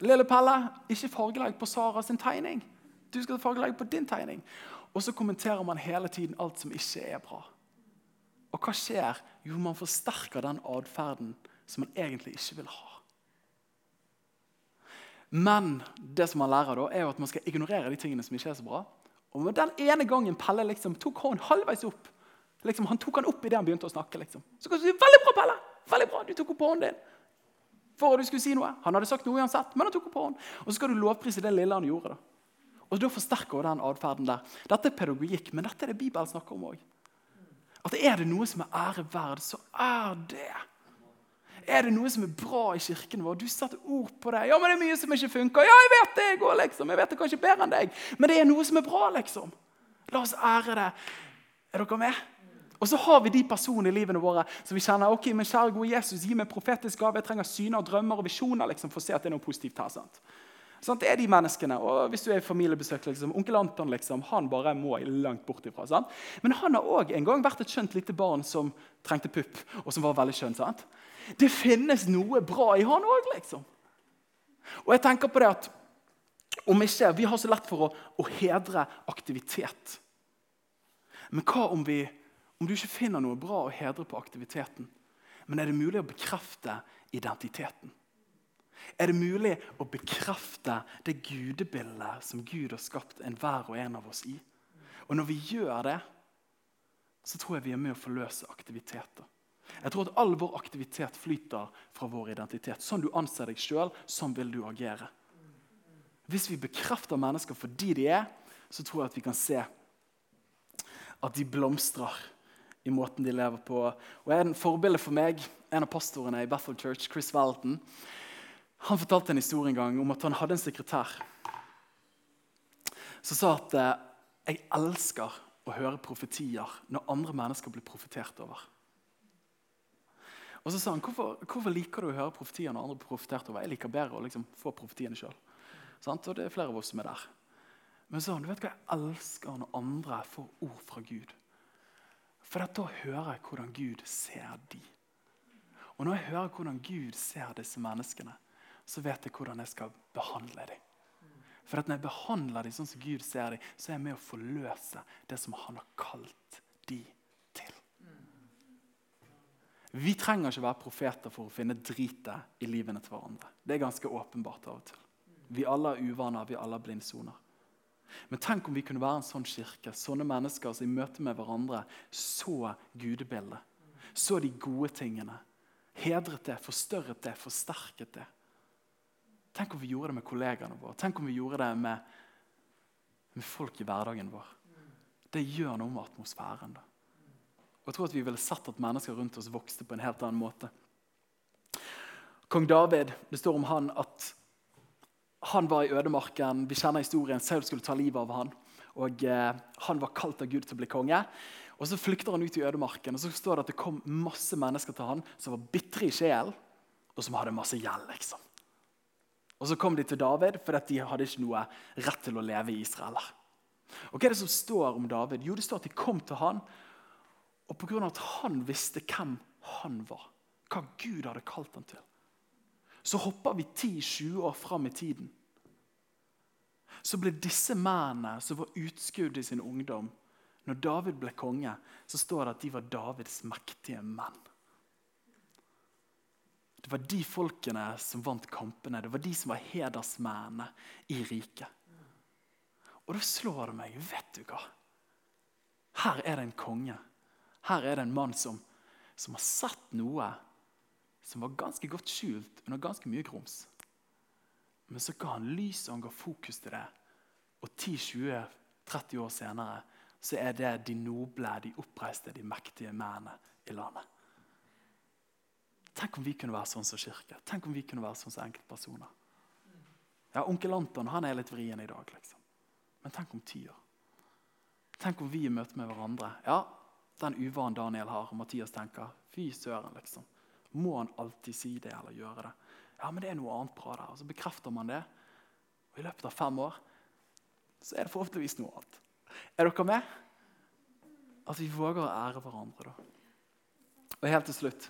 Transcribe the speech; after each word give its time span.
Lille 0.03 0.25
Pelle, 0.29 0.57
ikke 0.89 1.13
fargelegg 1.13 1.57
på 1.61 1.69
Sara 1.69 2.03
sin 2.03 2.21
tegning. 2.21 2.65
Du 3.13 3.21
skal 3.23 3.41
fargelegge 3.41 3.77
på 3.79 3.89
din 3.93 4.09
tegning. 4.09 4.41
Og 4.93 5.05
så 5.05 5.13
kommenterer 5.13 5.63
man 5.65 5.81
hele 5.81 6.09
tiden 6.09 6.35
alt 6.41 6.59
som 6.61 6.73
ikke 6.73 7.05
er 7.13 7.21
bra. 7.23 7.45
Og 8.53 8.61
hva 8.61 8.75
skjer? 8.77 9.21
Jo, 9.49 9.59
man 9.59 9.77
forsterker 9.77 10.45
den 10.45 10.61
atferden 10.69 11.35
som 11.67 11.85
man 11.87 11.95
egentlig 11.97 12.35
ikke 12.37 12.61
vil 12.61 12.69
ha. 12.69 12.89
Men 15.33 15.79
det 15.97 16.29
som 16.29 16.43
man 16.45 16.53
lærer 16.53 16.77
da, 16.77 16.89
er 16.93 17.07
jo 17.07 17.13
at 17.15 17.21
man 17.23 17.31
skal 17.31 17.47
ignorere 17.49 17.89
de 17.91 17.97
tingene 17.97 18.25
som 18.25 18.37
ikke 18.37 18.51
er 18.53 18.59
så 18.59 18.67
bra. 18.67 18.83
Og 19.33 19.47
med 19.47 19.57
den 19.57 19.71
ene 19.81 20.05
gangen 20.05 20.37
Pelle 20.37 20.67
liksom 20.69 20.99
tok 21.01 21.23
hånden 21.25 21.47
halvveis 21.47 21.87
opp 21.89 22.11
liksom, 22.69 22.87
Han 22.87 23.01
tok 23.01 23.17
han 23.17 23.27
opp 23.31 23.45
idet 23.47 23.57
han 23.57 23.65
begynte 23.65 23.89
å 23.89 23.93
snakke. 23.93 24.21
liksom. 24.21 24.43
Så 24.61 24.69
kan 24.69 24.79
du 24.79 24.85
si 24.85 24.93
'Veldig 24.93 25.21
bra, 25.25 25.33
Pelle! 25.41 25.57
Veldig 25.89 26.09
bra, 26.11 26.23
Du 26.23 26.35
tok 26.35 26.51
opp 26.51 26.61
hånden 26.61 26.81
din.' 26.81 27.01
For 27.97 28.15
at 28.15 28.21
du 28.21 28.25
skulle 28.27 28.41
si 28.41 28.55
noe. 28.55 28.75
Han 28.85 28.95
hadde 28.95 29.07
sagt 29.07 29.27
noe 29.27 29.41
uansett, 29.41 29.77
men 29.77 29.87
han 29.87 29.93
tok 29.93 30.07
opp 30.07 30.15
hånden. 30.15 30.41
Og 30.61 30.67
så 30.67 30.75
skal 30.75 30.89
du 30.89 30.95
lovprise 30.95 31.41
det 31.41 31.53
lille 31.53 31.75
han 31.75 31.85
gjorde. 31.85 32.09
da. 32.09 32.17
Og 32.91 33.01
Da 33.01 33.09
forsterker 33.09 33.63
den 33.63 33.81
atferden 33.81 34.27
der. 34.27 34.41
Dette 34.69 34.87
er 34.87 34.97
pedagogikk, 34.97 35.53
men 35.53 35.65
dette 35.65 35.83
er 35.83 35.87
det 35.87 35.99
Bibelen 35.99 36.27
snakker 36.27 36.53
om 36.53 36.65
òg. 36.65 36.79
At 37.87 37.97
er 37.99 38.21
det 38.21 38.29
noe 38.31 38.47
som 38.47 38.63
er 38.65 38.77
ære 38.79 39.05
verd, 39.13 39.43
så 39.43 39.59
er 39.75 40.15
det 40.31 40.51
Er 41.63 41.87
det 41.87 41.93
noe 41.95 42.11
som 42.11 42.25
er 42.27 42.31
bra 42.35 42.73
i 42.75 42.83
kirken 42.83 43.23
vår? 43.23 43.37
Du 43.39 43.47
satte 43.47 43.79
ord 43.85 44.11
på 44.21 44.31
det. 44.35 44.49
Ja, 44.51 44.59
men 44.59 44.73
det 44.73 44.77
er 44.77 44.81
mye 44.83 44.97
som 44.99 45.13
ikke 45.15 45.29
funker. 45.31 45.63
Ja, 45.63 45.75
jeg 45.85 45.91
vet 45.93 46.17
det, 46.17 46.25
jeg 46.33 46.41
òg, 46.43 46.57
liksom. 46.59 46.91
Jeg 46.91 46.99
vet 46.99 47.11
det 47.11 47.19
kanskje 47.21 47.39
bedre 47.39 47.67
enn 47.69 47.75
deg. 47.75 47.93
Men 48.19 48.31
det 48.31 48.39
er 48.41 48.49
noe 48.49 48.65
som 48.67 48.81
er 48.81 48.87
bra, 48.87 49.11
liksom. 49.15 49.53
La 50.11 50.25
oss 50.25 50.35
ære 50.35 50.75
det. 50.75 50.89
Er 51.73 51.85
dere 51.85 51.99
med? 52.03 52.19
Og 52.83 52.89
så 52.91 52.99
har 52.99 53.21
vi 53.23 53.31
de 53.31 53.45
personene 53.47 53.93
i 53.93 53.95
livene 53.95 54.19
våre 54.19 54.43
som 54.65 54.75
vi 54.75 54.83
kjenner 54.83 55.15
ok, 55.15 55.29
men 55.39 55.47
kjære 55.47 55.71
gode 55.77 55.93
Jesus, 55.93 56.25
gi 56.27 56.35
meg 56.35 56.51
profetisk 56.51 56.99
gave. 56.99 57.21
Jeg 57.21 57.29
trenger 57.29 57.47
syner, 57.47 57.85
drømmer 57.87 58.19
og 58.19 58.27
visjoner 58.27 58.67
liksom, 58.73 58.91
for 58.91 58.99
å 58.99 59.05
se 59.05 59.15
at 59.15 59.23
det 59.23 59.31
er 59.31 59.37
noe 59.37 59.45
positivt 59.45 59.79
her. 59.79 59.93
sant? 60.01 60.19
Sånn, 60.83 60.99
det 60.99 61.13
er 61.13 61.19
de 61.21 61.29
menneskene. 61.31 61.77
Og 61.79 62.09
hvis 62.11 62.25
du 62.27 62.33
er 62.33 62.41
i 62.41 62.45
familiebesøk, 62.45 63.05
liksom, 63.07 63.35
Onkel 63.39 63.55
Anton 63.55 63.93
liksom, 63.93 64.25
han 64.33 64.49
bare 64.51 64.73
må 64.75 64.97
langt 65.07 65.45
bort 65.47 65.67
ifra. 65.71 65.87
Sant? 65.87 66.11
Men 66.43 66.57
han 66.59 66.75
har 66.75 66.89
òg 66.99 67.13
en 67.15 67.29
gang 67.29 67.45
vært 67.45 67.63
et 67.63 67.71
skjønt 67.71 67.95
lite 67.95 68.15
barn 68.19 68.43
som 68.47 68.73
trengte 69.07 69.31
pupp, 69.31 69.61
og 69.85 69.93
som 69.95 70.03
var 70.03 70.17
veldig 70.19 70.35
skjønn. 70.35 70.59
sant? 70.59 70.83
Det 71.39 71.51
finnes 71.55 72.09
noe 72.11 72.43
bra 72.43 72.73
i 72.75 72.89
han 72.89 73.07
òg, 73.07 73.31
liksom. 73.37 73.63
Og 74.83 74.93
jeg 74.97 75.05
tenker 75.07 75.31
på 75.31 75.43
det 75.43 75.53
at 75.53 75.71
om 76.69 76.83
ikke, 76.83 77.15
Vi 77.17 77.25
har 77.25 77.39
så 77.41 77.49
lett 77.49 77.67
for 77.67 77.87
å, 77.87 77.93
å 78.19 78.25
hedre 78.39 78.85
aktivitet. 79.09 79.99
Men 81.31 81.47
hva 81.49 81.71
om, 81.73 81.85
vi, 81.85 82.03
om 82.61 82.67
du 82.69 82.75
ikke 82.75 82.91
finner 82.91 83.23
noe 83.25 83.39
bra 83.41 83.65
å 83.65 83.73
hedre 83.73 84.05
på 84.05 84.19
aktiviteten? 84.19 84.89
Men 85.47 85.63
er 85.63 85.71
det 85.71 85.79
mulig 85.79 86.03
å 86.03 86.07
bekrefte 86.07 86.83
identiteten? 87.15 87.91
Er 88.99 89.11
det 89.11 89.19
mulig 89.19 89.57
å 89.81 89.87
bekrefte 89.89 90.81
det 91.07 91.21
gudebildet 91.27 92.25
som 92.27 92.45
Gud 92.47 92.75
har 92.75 92.83
skapt 92.83 93.23
enhver 93.25 93.71
og 93.71 93.79
en 93.79 93.99
av 94.01 94.09
oss 94.09 94.25
i? 94.29 94.37
Og 95.09 95.17
når 95.19 95.29
vi 95.29 95.39
gjør 95.53 95.87
det, 95.89 95.99
så 97.25 97.39
tror 97.39 97.59
jeg 97.59 97.69
vi 97.69 97.75
er 97.77 97.81
med 97.81 97.95
å 97.95 98.03
forløse 98.03 98.49
aktiviteter. 98.51 99.27
Jeg 99.83 99.95
tror 99.95 100.09
at 100.09 100.17
all 100.21 100.35
vår 100.39 100.57
aktivitet 100.59 101.17
flyter 101.17 101.71
fra 101.95 102.09
vår 102.11 102.33
identitet. 102.35 102.83
Sånn 102.83 103.05
du 103.05 103.11
anser 103.17 103.49
deg 103.49 103.61
sjøl, 103.61 103.93
sånn 104.11 104.35
vil 104.37 104.51
du 104.53 104.63
agere. 104.69 105.09
Hvis 106.31 106.49
vi 106.51 106.59
bekrefter 106.61 107.21
mennesker 107.21 107.57
for 107.59 107.73
de 107.79 107.93
de 107.99 108.09
er, 108.11 108.27
så 108.73 108.85
tror 108.85 109.03
jeg 109.03 109.13
at 109.13 109.17
vi 109.19 109.25
kan 109.25 109.37
se 109.37 109.63
at 111.23 111.35
de 111.37 111.45
blomstrer 111.47 112.15
i 112.85 112.91
måten 112.91 113.25
de 113.27 113.35
lever 113.35 113.61
på. 113.67 113.85
Og 114.27 114.33
En 114.35 114.55
forbilde 114.59 114.99
for 114.99 115.15
meg, 115.15 115.43
en 115.71 115.87
av 115.87 115.91
pastorene 115.91 116.43
i 116.43 116.51
Bethel 116.51 116.77
Church, 116.77 117.09
Chris 117.11 117.31
Walton, 117.35 117.79
han 118.89 118.99
fortalte 118.99 119.33
en 119.33 119.41
historie 119.41 119.71
en 119.71 119.79
gang 119.79 120.01
om 120.03 120.11
at 120.15 120.25
han 120.27 120.35
hadde 120.37 120.57
en 120.57 120.63
sekretær 120.63 121.11
som 123.23 123.39
sa 123.39 123.55
at 123.55 123.75
eh, 123.79 123.99
'jeg 124.47 124.65
elsker 124.75 125.31
å 125.67 125.75
høre 125.77 125.99
profetier 126.03 126.67
når 126.91 127.07
andre 127.09 127.33
mennesker 127.33 127.71
blir 127.71 127.85
profetert 127.87 128.41
over'. 128.43 128.65
Og 130.65 130.73
så 130.73 130.79
sa 130.79 130.91
han, 130.91 131.01
hvorfor, 131.01 131.39
hvorfor 131.47 131.71
liker 131.71 132.03
du 132.03 132.11
å 132.11 132.17
høre 132.17 132.35
profetier 132.35 132.73
når 132.73 132.83
andre 132.83 132.99
blir 132.99 133.11
profetert 133.11 133.49
over? 133.49 133.63
Jeg 133.63 133.71
liker 133.71 133.89
bedre 133.89 134.19
å 134.19 134.23
liksom 134.23 134.45
få 134.59 134.75
profetiene 134.75 135.19
sjøl. 135.19 135.35
Og 136.07 136.35
det 136.35 136.45
er 136.45 136.55
flere 136.55 136.71
av 136.71 136.77
oss 136.79 136.91
som 136.91 137.01
er 137.03 137.11
der. 137.11 137.23
Men 138.09 138.21
så, 138.21 138.27
sa 138.27 138.35
han, 138.35 138.43
du 138.43 138.51
vet 138.51 138.63
hva, 138.63 138.71
jeg 138.75 138.99
elsker 138.99 139.59
når 139.59 139.79
andre 139.79 140.23
får 140.27 140.49
ord 140.67 140.83
fra 140.87 141.03
Gud. 141.07 141.35
For 142.43 142.67
da 142.67 142.87
hører 143.03 143.33
jeg 143.33 143.43
hvordan 143.49 143.73
Gud 143.73 144.03
ser 144.07 144.59
de. 144.75 144.83
Og 145.97 146.07
når 146.07 146.19
jeg 146.19 146.29
hører 146.33 146.55
hvordan 146.57 146.81
Gud 146.83 147.15
ser 147.19 147.55
disse 147.57 147.81
menneskene, 147.83 148.35
så 148.85 149.03
vet 149.05 149.27
jeg 149.27 149.35
hvordan 149.37 149.63
jeg 149.63 149.73
skal 149.73 149.93
behandle 150.15 150.67
dem. 150.69 150.89
For 151.65 151.81
at 151.81 151.89
når 151.89 151.99
jeg 151.99 152.05
behandler 152.05 152.67
dem 152.67 152.75
sånn 152.75 152.89
som 152.91 153.03
Gud 153.03 153.23
ser 153.25 153.55
dem, 153.55 153.67
så 153.77 153.91
er 153.91 153.97
jeg 153.97 154.05
med 154.05 154.17
å 154.17 154.23
forløse 154.23 155.03
det 155.31 155.39
som 155.41 155.55
han 155.57 155.79
har 155.79 155.87
kalt 155.97 156.59
dem 156.91 157.07
til. 157.57 157.77
Vi 159.93 160.15
trenger 160.19 160.51
ikke 160.53 160.65
være 160.65 160.83
profeter 160.83 161.33
for 161.33 161.49
å 161.49 161.53
finne 161.53 161.77
dritet 161.79 162.65
i 162.65 162.69
livene 162.69 163.01
til 163.05 163.15
hverandre. 163.15 163.53
Det 163.63 163.77
er 163.77 163.85
ganske 163.85 164.09
åpenbart 164.11 164.69
av 164.69 164.81
og 164.81 164.85
til. 164.91 165.01
Vi 165.53 165.67
alle 165.69 165.93
har 165.93 166.01
uvaner, 166.01 166.49
vi 166.49 166.57
alle 166.57 166.79
har 166.79 166.85
blindsoner. 166.85 167.39
Men 168.29 168.41
tenk 168.41 168.69
om 168.69 168.77
vi 168.77 168.85
kunne 168.85 169.01
være 169.01 169.21
en 169.21 169.27
sånn 169.27 169.45
kirke, 169.49 169.93
sånne 169.97 170.25
mennesker 170.29 170.75
som 170.77 170.85
i 170.87 170.93
møte 170.93 171.25
med 171.25 171.37
hverandre 171.37 171.83
så 172.13 172.75
gudebildet. 172.93 173.61
Så 174.13 174.41
de 174.45 174.51
gode 174.61 174.91
tingene. 174.97 175.39
Hedret 175.97 176.45
det, 176.49 176.59
forstørret 176.65 177.21
det, 177.25 177.33
forsterket 177.41 178.13
det. 178.17 178.27
Tenk 179.53 179.75
om 179.75 179.81
vi 179.83 179.93
gjorde 179.93 180.13
det 180.13 180.19
med 180.21 180.25
kollegaene 180.25 180.79
våre. 180.81 180.97
Tenk 180.97 181.21
om 181.21 181.29
vi 181.29 181.37
gjorde 181.37 181.61
det 181.61 181.71
med, 181.77 182.13
med 183.37 183.45
folk 183.45 183.81
i 183.81 183.87
hverdagen 183.89 184.31
vår. 184.33 184.49
Det 185.33 185.43
gjør 185.45 185.79
noe 185.81 185.93
med 185.93 186.05
atmosfæren. 186.05 186.77
da. 186.77 186.85
Og 187.83 187.91
jeg 187.91 187.97
tror 187.97 188.07
at 188.07 188.15
Vi 188.15 188.23
ville 188.23 188.39
sett 188.39 188.69
at 188.69 188.81
mennesker 188.81 189.17
rundt 189.17 189.39
oss 189.39 189.51
vokste 189.53 189.85
på 189.85 189.95
en 189.95 190.05
helt 190.05 190.23
annen 190.23 190.41
måte. 190.41 190.71
Kong 192.49 192.67
David, 192.67 193.13
Det 193.31 193.39
står 193.39 193.55
om 193.55 193.65
han 193.65 193.91
at 193.97 194.35
han 195.43 195.67
var 195.69 195.85
i 195.85 195.91
ødemarken. 195.91 196.69
Vi 196.69 196.75
kjenner 196.75 197.03
historien. 197.03 197.41
Saul 197.41 197.65
skulle 197.65 197.83
ta 197.83 197.95
livet 197.95 198.21
av 198.21 198.31
han. 198.31 198.53
Og 198.95 199.25
eh, 199.25 199.55
Han 199.89 199.99
var 199.99 200.15
kalt 200.15 200.43
av 200.43 200.47
Gud 200.47 200.63
til 200.63 200.77
å 200.77 200.79
bli 200.79 200.87
konge. 200.87 201.25
Og 201.81 201.89
Så 201.89 201.99
flykter 201.99 202.31
han 202.31 202.43
ut 202.43 202.57
i 202.57 202.63
ødemarken, 202.63 203.15
og 203.15 203.21
så 203.21 203.31
står 203.33 203.57
det 203.57 203.61
at 203.65 203.71
det 203.73 203.81
kom 203.81 204.03
masse 204.07 204.55
mennesker 204.55 204.95
til 204.95 205.09
han 205.09 205.23
som 205.35 205.57
var 205.57 205.65
bitre 205.73 206.07
i 206.07 206.15
sjelen, 206.15 206.55
og 207.17 207.25
som 207.25 207.35
hadde 207.35 207.51
masse 207.57 207.75
gjeld. 207.75 208.07
liksom. 208.13 208.39
Og 209.63 209.69
Så 209.71 209.79
kom 209.79 209.95
de 209.95 210.03
til 210.03 210.19
David, 210.19 210.59
for 210.67 210.75
de 210.75 210.99
hadde 210.99 211.23
ikke 211.23 211.45
noe 211.45 211.63
rett 212.03 212.25
til 212.25 212.39
å 212.39 212.43
leve 212.43 212.75
i 212.75 212.81
Israel. 212.83 213.15
Og 214.11 214.19
Hva 214.19 214.27
er 214.27 214.35
det 214.35 214.41
som 214.41 214.51
står 214.51 214.97
om 214.97 215.07
David? 215.07 215.45
Jo, 215.47 215.55
Det 215.55 215.63
står 215.63 215.79
at 215.79 215.87
de 215.87 215.95
kom 215.95 216.19
til 216.21 216.37
han, 216.37 216.61
og 217.69 217.79
pga. 217.79 218.07
at 218.07 218.19
han 218.19 218.67
visste 218.67 219.01
hvem 219.01 219.39
han 219.79 220.07
var, 220.09 220.31
hva 220.69 220.83
Gud 220.99 221.25
hadde 221.25 221.45
kalt 221.47 221.75
han 221.75 221.85
til, 221.85 222.03
så 223.03 223.19
hopper 223.19 223.55
vi 223.55 223.65
10-20 223.65 224.43
år 224.43 224.55
fram 224.55 224.87
i 224.87 224.91
tiden. 224.91 225.31
Så 227.03 227.19
ble 227.19 227.31
disse 227.31 227.75
mennene 227.75 228.41
som 228.41 228.59
var 228.59 228.71
utskudd 228.77 229.39
i 229.39 229.43
sin 229.43 229.61
ungdom 229.61 230.11
Når 230.65 230.75
David 230.75 231.17
ble 231.19 231.33
konge, 231.35 231.73
så 232.07 232.19
står 232.19 232.45
det 232.45 232.51
at 232.51 232.61
de 232.63 232.69
var 232.71 232.85
Davids 232.87 233.41
mektige 233.43 233.99
menn. 233.99 234.37
Det 236.83 236.91
var 236.91 237.03
de 237.09 237.21
folkene 237.25 237.85
som 238.03 238.25
vant 238.27 238.47
kampene. 238.51 239.01
Det 239.05 239.11
var 239.13 239.23
de 239.23 239.33
som 239.39 239.55
var 239.55 239.63
hedersmennene 239.71 240.67
i 241.15 241.21
riket. 241.25 241.69
Og 243.07 243.15
da 243.17 243.23
slår 243.23 243.71
det 243.71 243.79
meg 243.79 243.99
Vet 244.11 244.39
du 244.39 244.43
hva? 244.49 244.61
Her 246.03 246.23
er 246.25 246.39
det 246.39 246.47
en 246.49 246.57
konge. 246.59 246.97
Her 247.69 247.87
er 247.87 247.99
det 247.99 248.07
en 248.07 248.15
mann 248.15 248.35
som, 248.35 248.59
som 249.15 249.37
har 249.37 249.45
sett 249.45 249.93
noe 249.95 250.31
som 251.23 251.45
var 251.45 251.55
ganske 251.59 251.87
godt 251.87 252.11
skjult 252.11 252.65
under 252.67 252.81
ganske 252.83 253.11
mye 253.11 253.23
grums. 253.27 253.63
Men 254.91 255.01
så 255.01 255.15
ga 255.19 255.37
han 255.37 255.53
lys 255.57 255.87
og 255.87 255.95
han 255.95 256.05
ga 256.07 256.13
fokus 256.13 256.59
til 256.65 256.75
det. 256.75 256.85
Og 257.63 257.71
10-20-30 257.71 259.23
år 259.23 259.31
senere 259.33 259.79
så 260.23 260.39
er 260.39 260.57
det 260.59 260.73
de 260.89 260.97
noble, 260.99 261.53
de 261.63 261.73
oppreiste, 261.79 262.35
de 262.35 262.43
mektige 262.47 262.93
mennene 262.93 263.37
i 263.71 263.77
landet. 263.77 264.12
Tenk 265.93 266.19
om 266.19 266.25
vi 266.25 266.33
kunne 266.39 266.55
være 266.57 266.71
sånn 266.71 266.87
som 266.89 267.01
kirke. 267.01 267.39
Tenk 267.45 267.67
om 267.69 267.75
vi 267.77 267.85
kunne 267.85 268.05
være 268.05 268.19
sånn 268.23 268.33
som 268.33 268.45
enkeltpersoner. 268.47 269.11
Ja, 270.33 270.47
Onkel 270.49 270.73
Anton 270.73 271.11
han 271.13 271.27
er 271.29 271.37
litt 271.37 271.53
vrien 271.53 271.81
i 271.81 271.89
dag, 271.89 272.09
liksom. 272.15 272.41
Men 273.03 273.13
tenk 273.13 273.35
om 273.35 273.43
ti. 273.45 273.67
Tenk 275.03 275.21
om 275.21 275.29
vi 275.29 275.45
i 275.45 275.51
møte 275.51 275.77
med 275.77 275.91
hverandre 275.91 276.31
Ja, 276.47 276.63
den 277.21 277.37
uvanen 277.43 277.77
Daniel 277.77 278.09
har, 278.09 278.31
og 278.31 278.39
Mathias 278.39 278.73
tenker 278.73 279.11
fy 279.35 279.51
søren, 279.53 279.93
liksom. 279.99 280.25
Må 280.81 280.97
han 280.97 281.13
alltid 281.21 281.57
si 281.57 281.75
det 281.83 281.93
eller 281.93 282.17
gjøre 282.17 282.47
det? 282.47 282.53
Ja, 283.03 283.11
men 283.11 283.21
det 283.21 283.33
er 283.33 283.37
noe 283.37 283.53
annet 283.59 283.75
bra 283.77 283.97
der. 283.99 284.15
Og 284.15 284.19
Så 284.19 284.25
bekrefter 284.25 284.73
man 284.73 284.89
det. 284.89 285.03
Og 285.93 286.01
I 286.01 286.07
løpet 286.07 286.25
av 286.25 286.35
fem 286.35 286.59
år 286.65 286.79
så 287.83 287.99
er 287.99 288.07
det 288.07 288.13
forhåpentligvis 288.15 288.61
noe 288.63 288.73
annet. 288.79 289.01
Er 289.59 289.69
dere 289.69 289.85
med? 289.85 290.13
At 291.51 291.59
vi 291.59 291.67
våger 291.69 292.05
å 292.05 292.13
ære 292.13 292.41
hverandre. 292.41 292.93
da. 292.93 294.17
Og 294.23 294.31
helt 294.31 294.47
til 294.49 294.55
slutt 294.55 294.89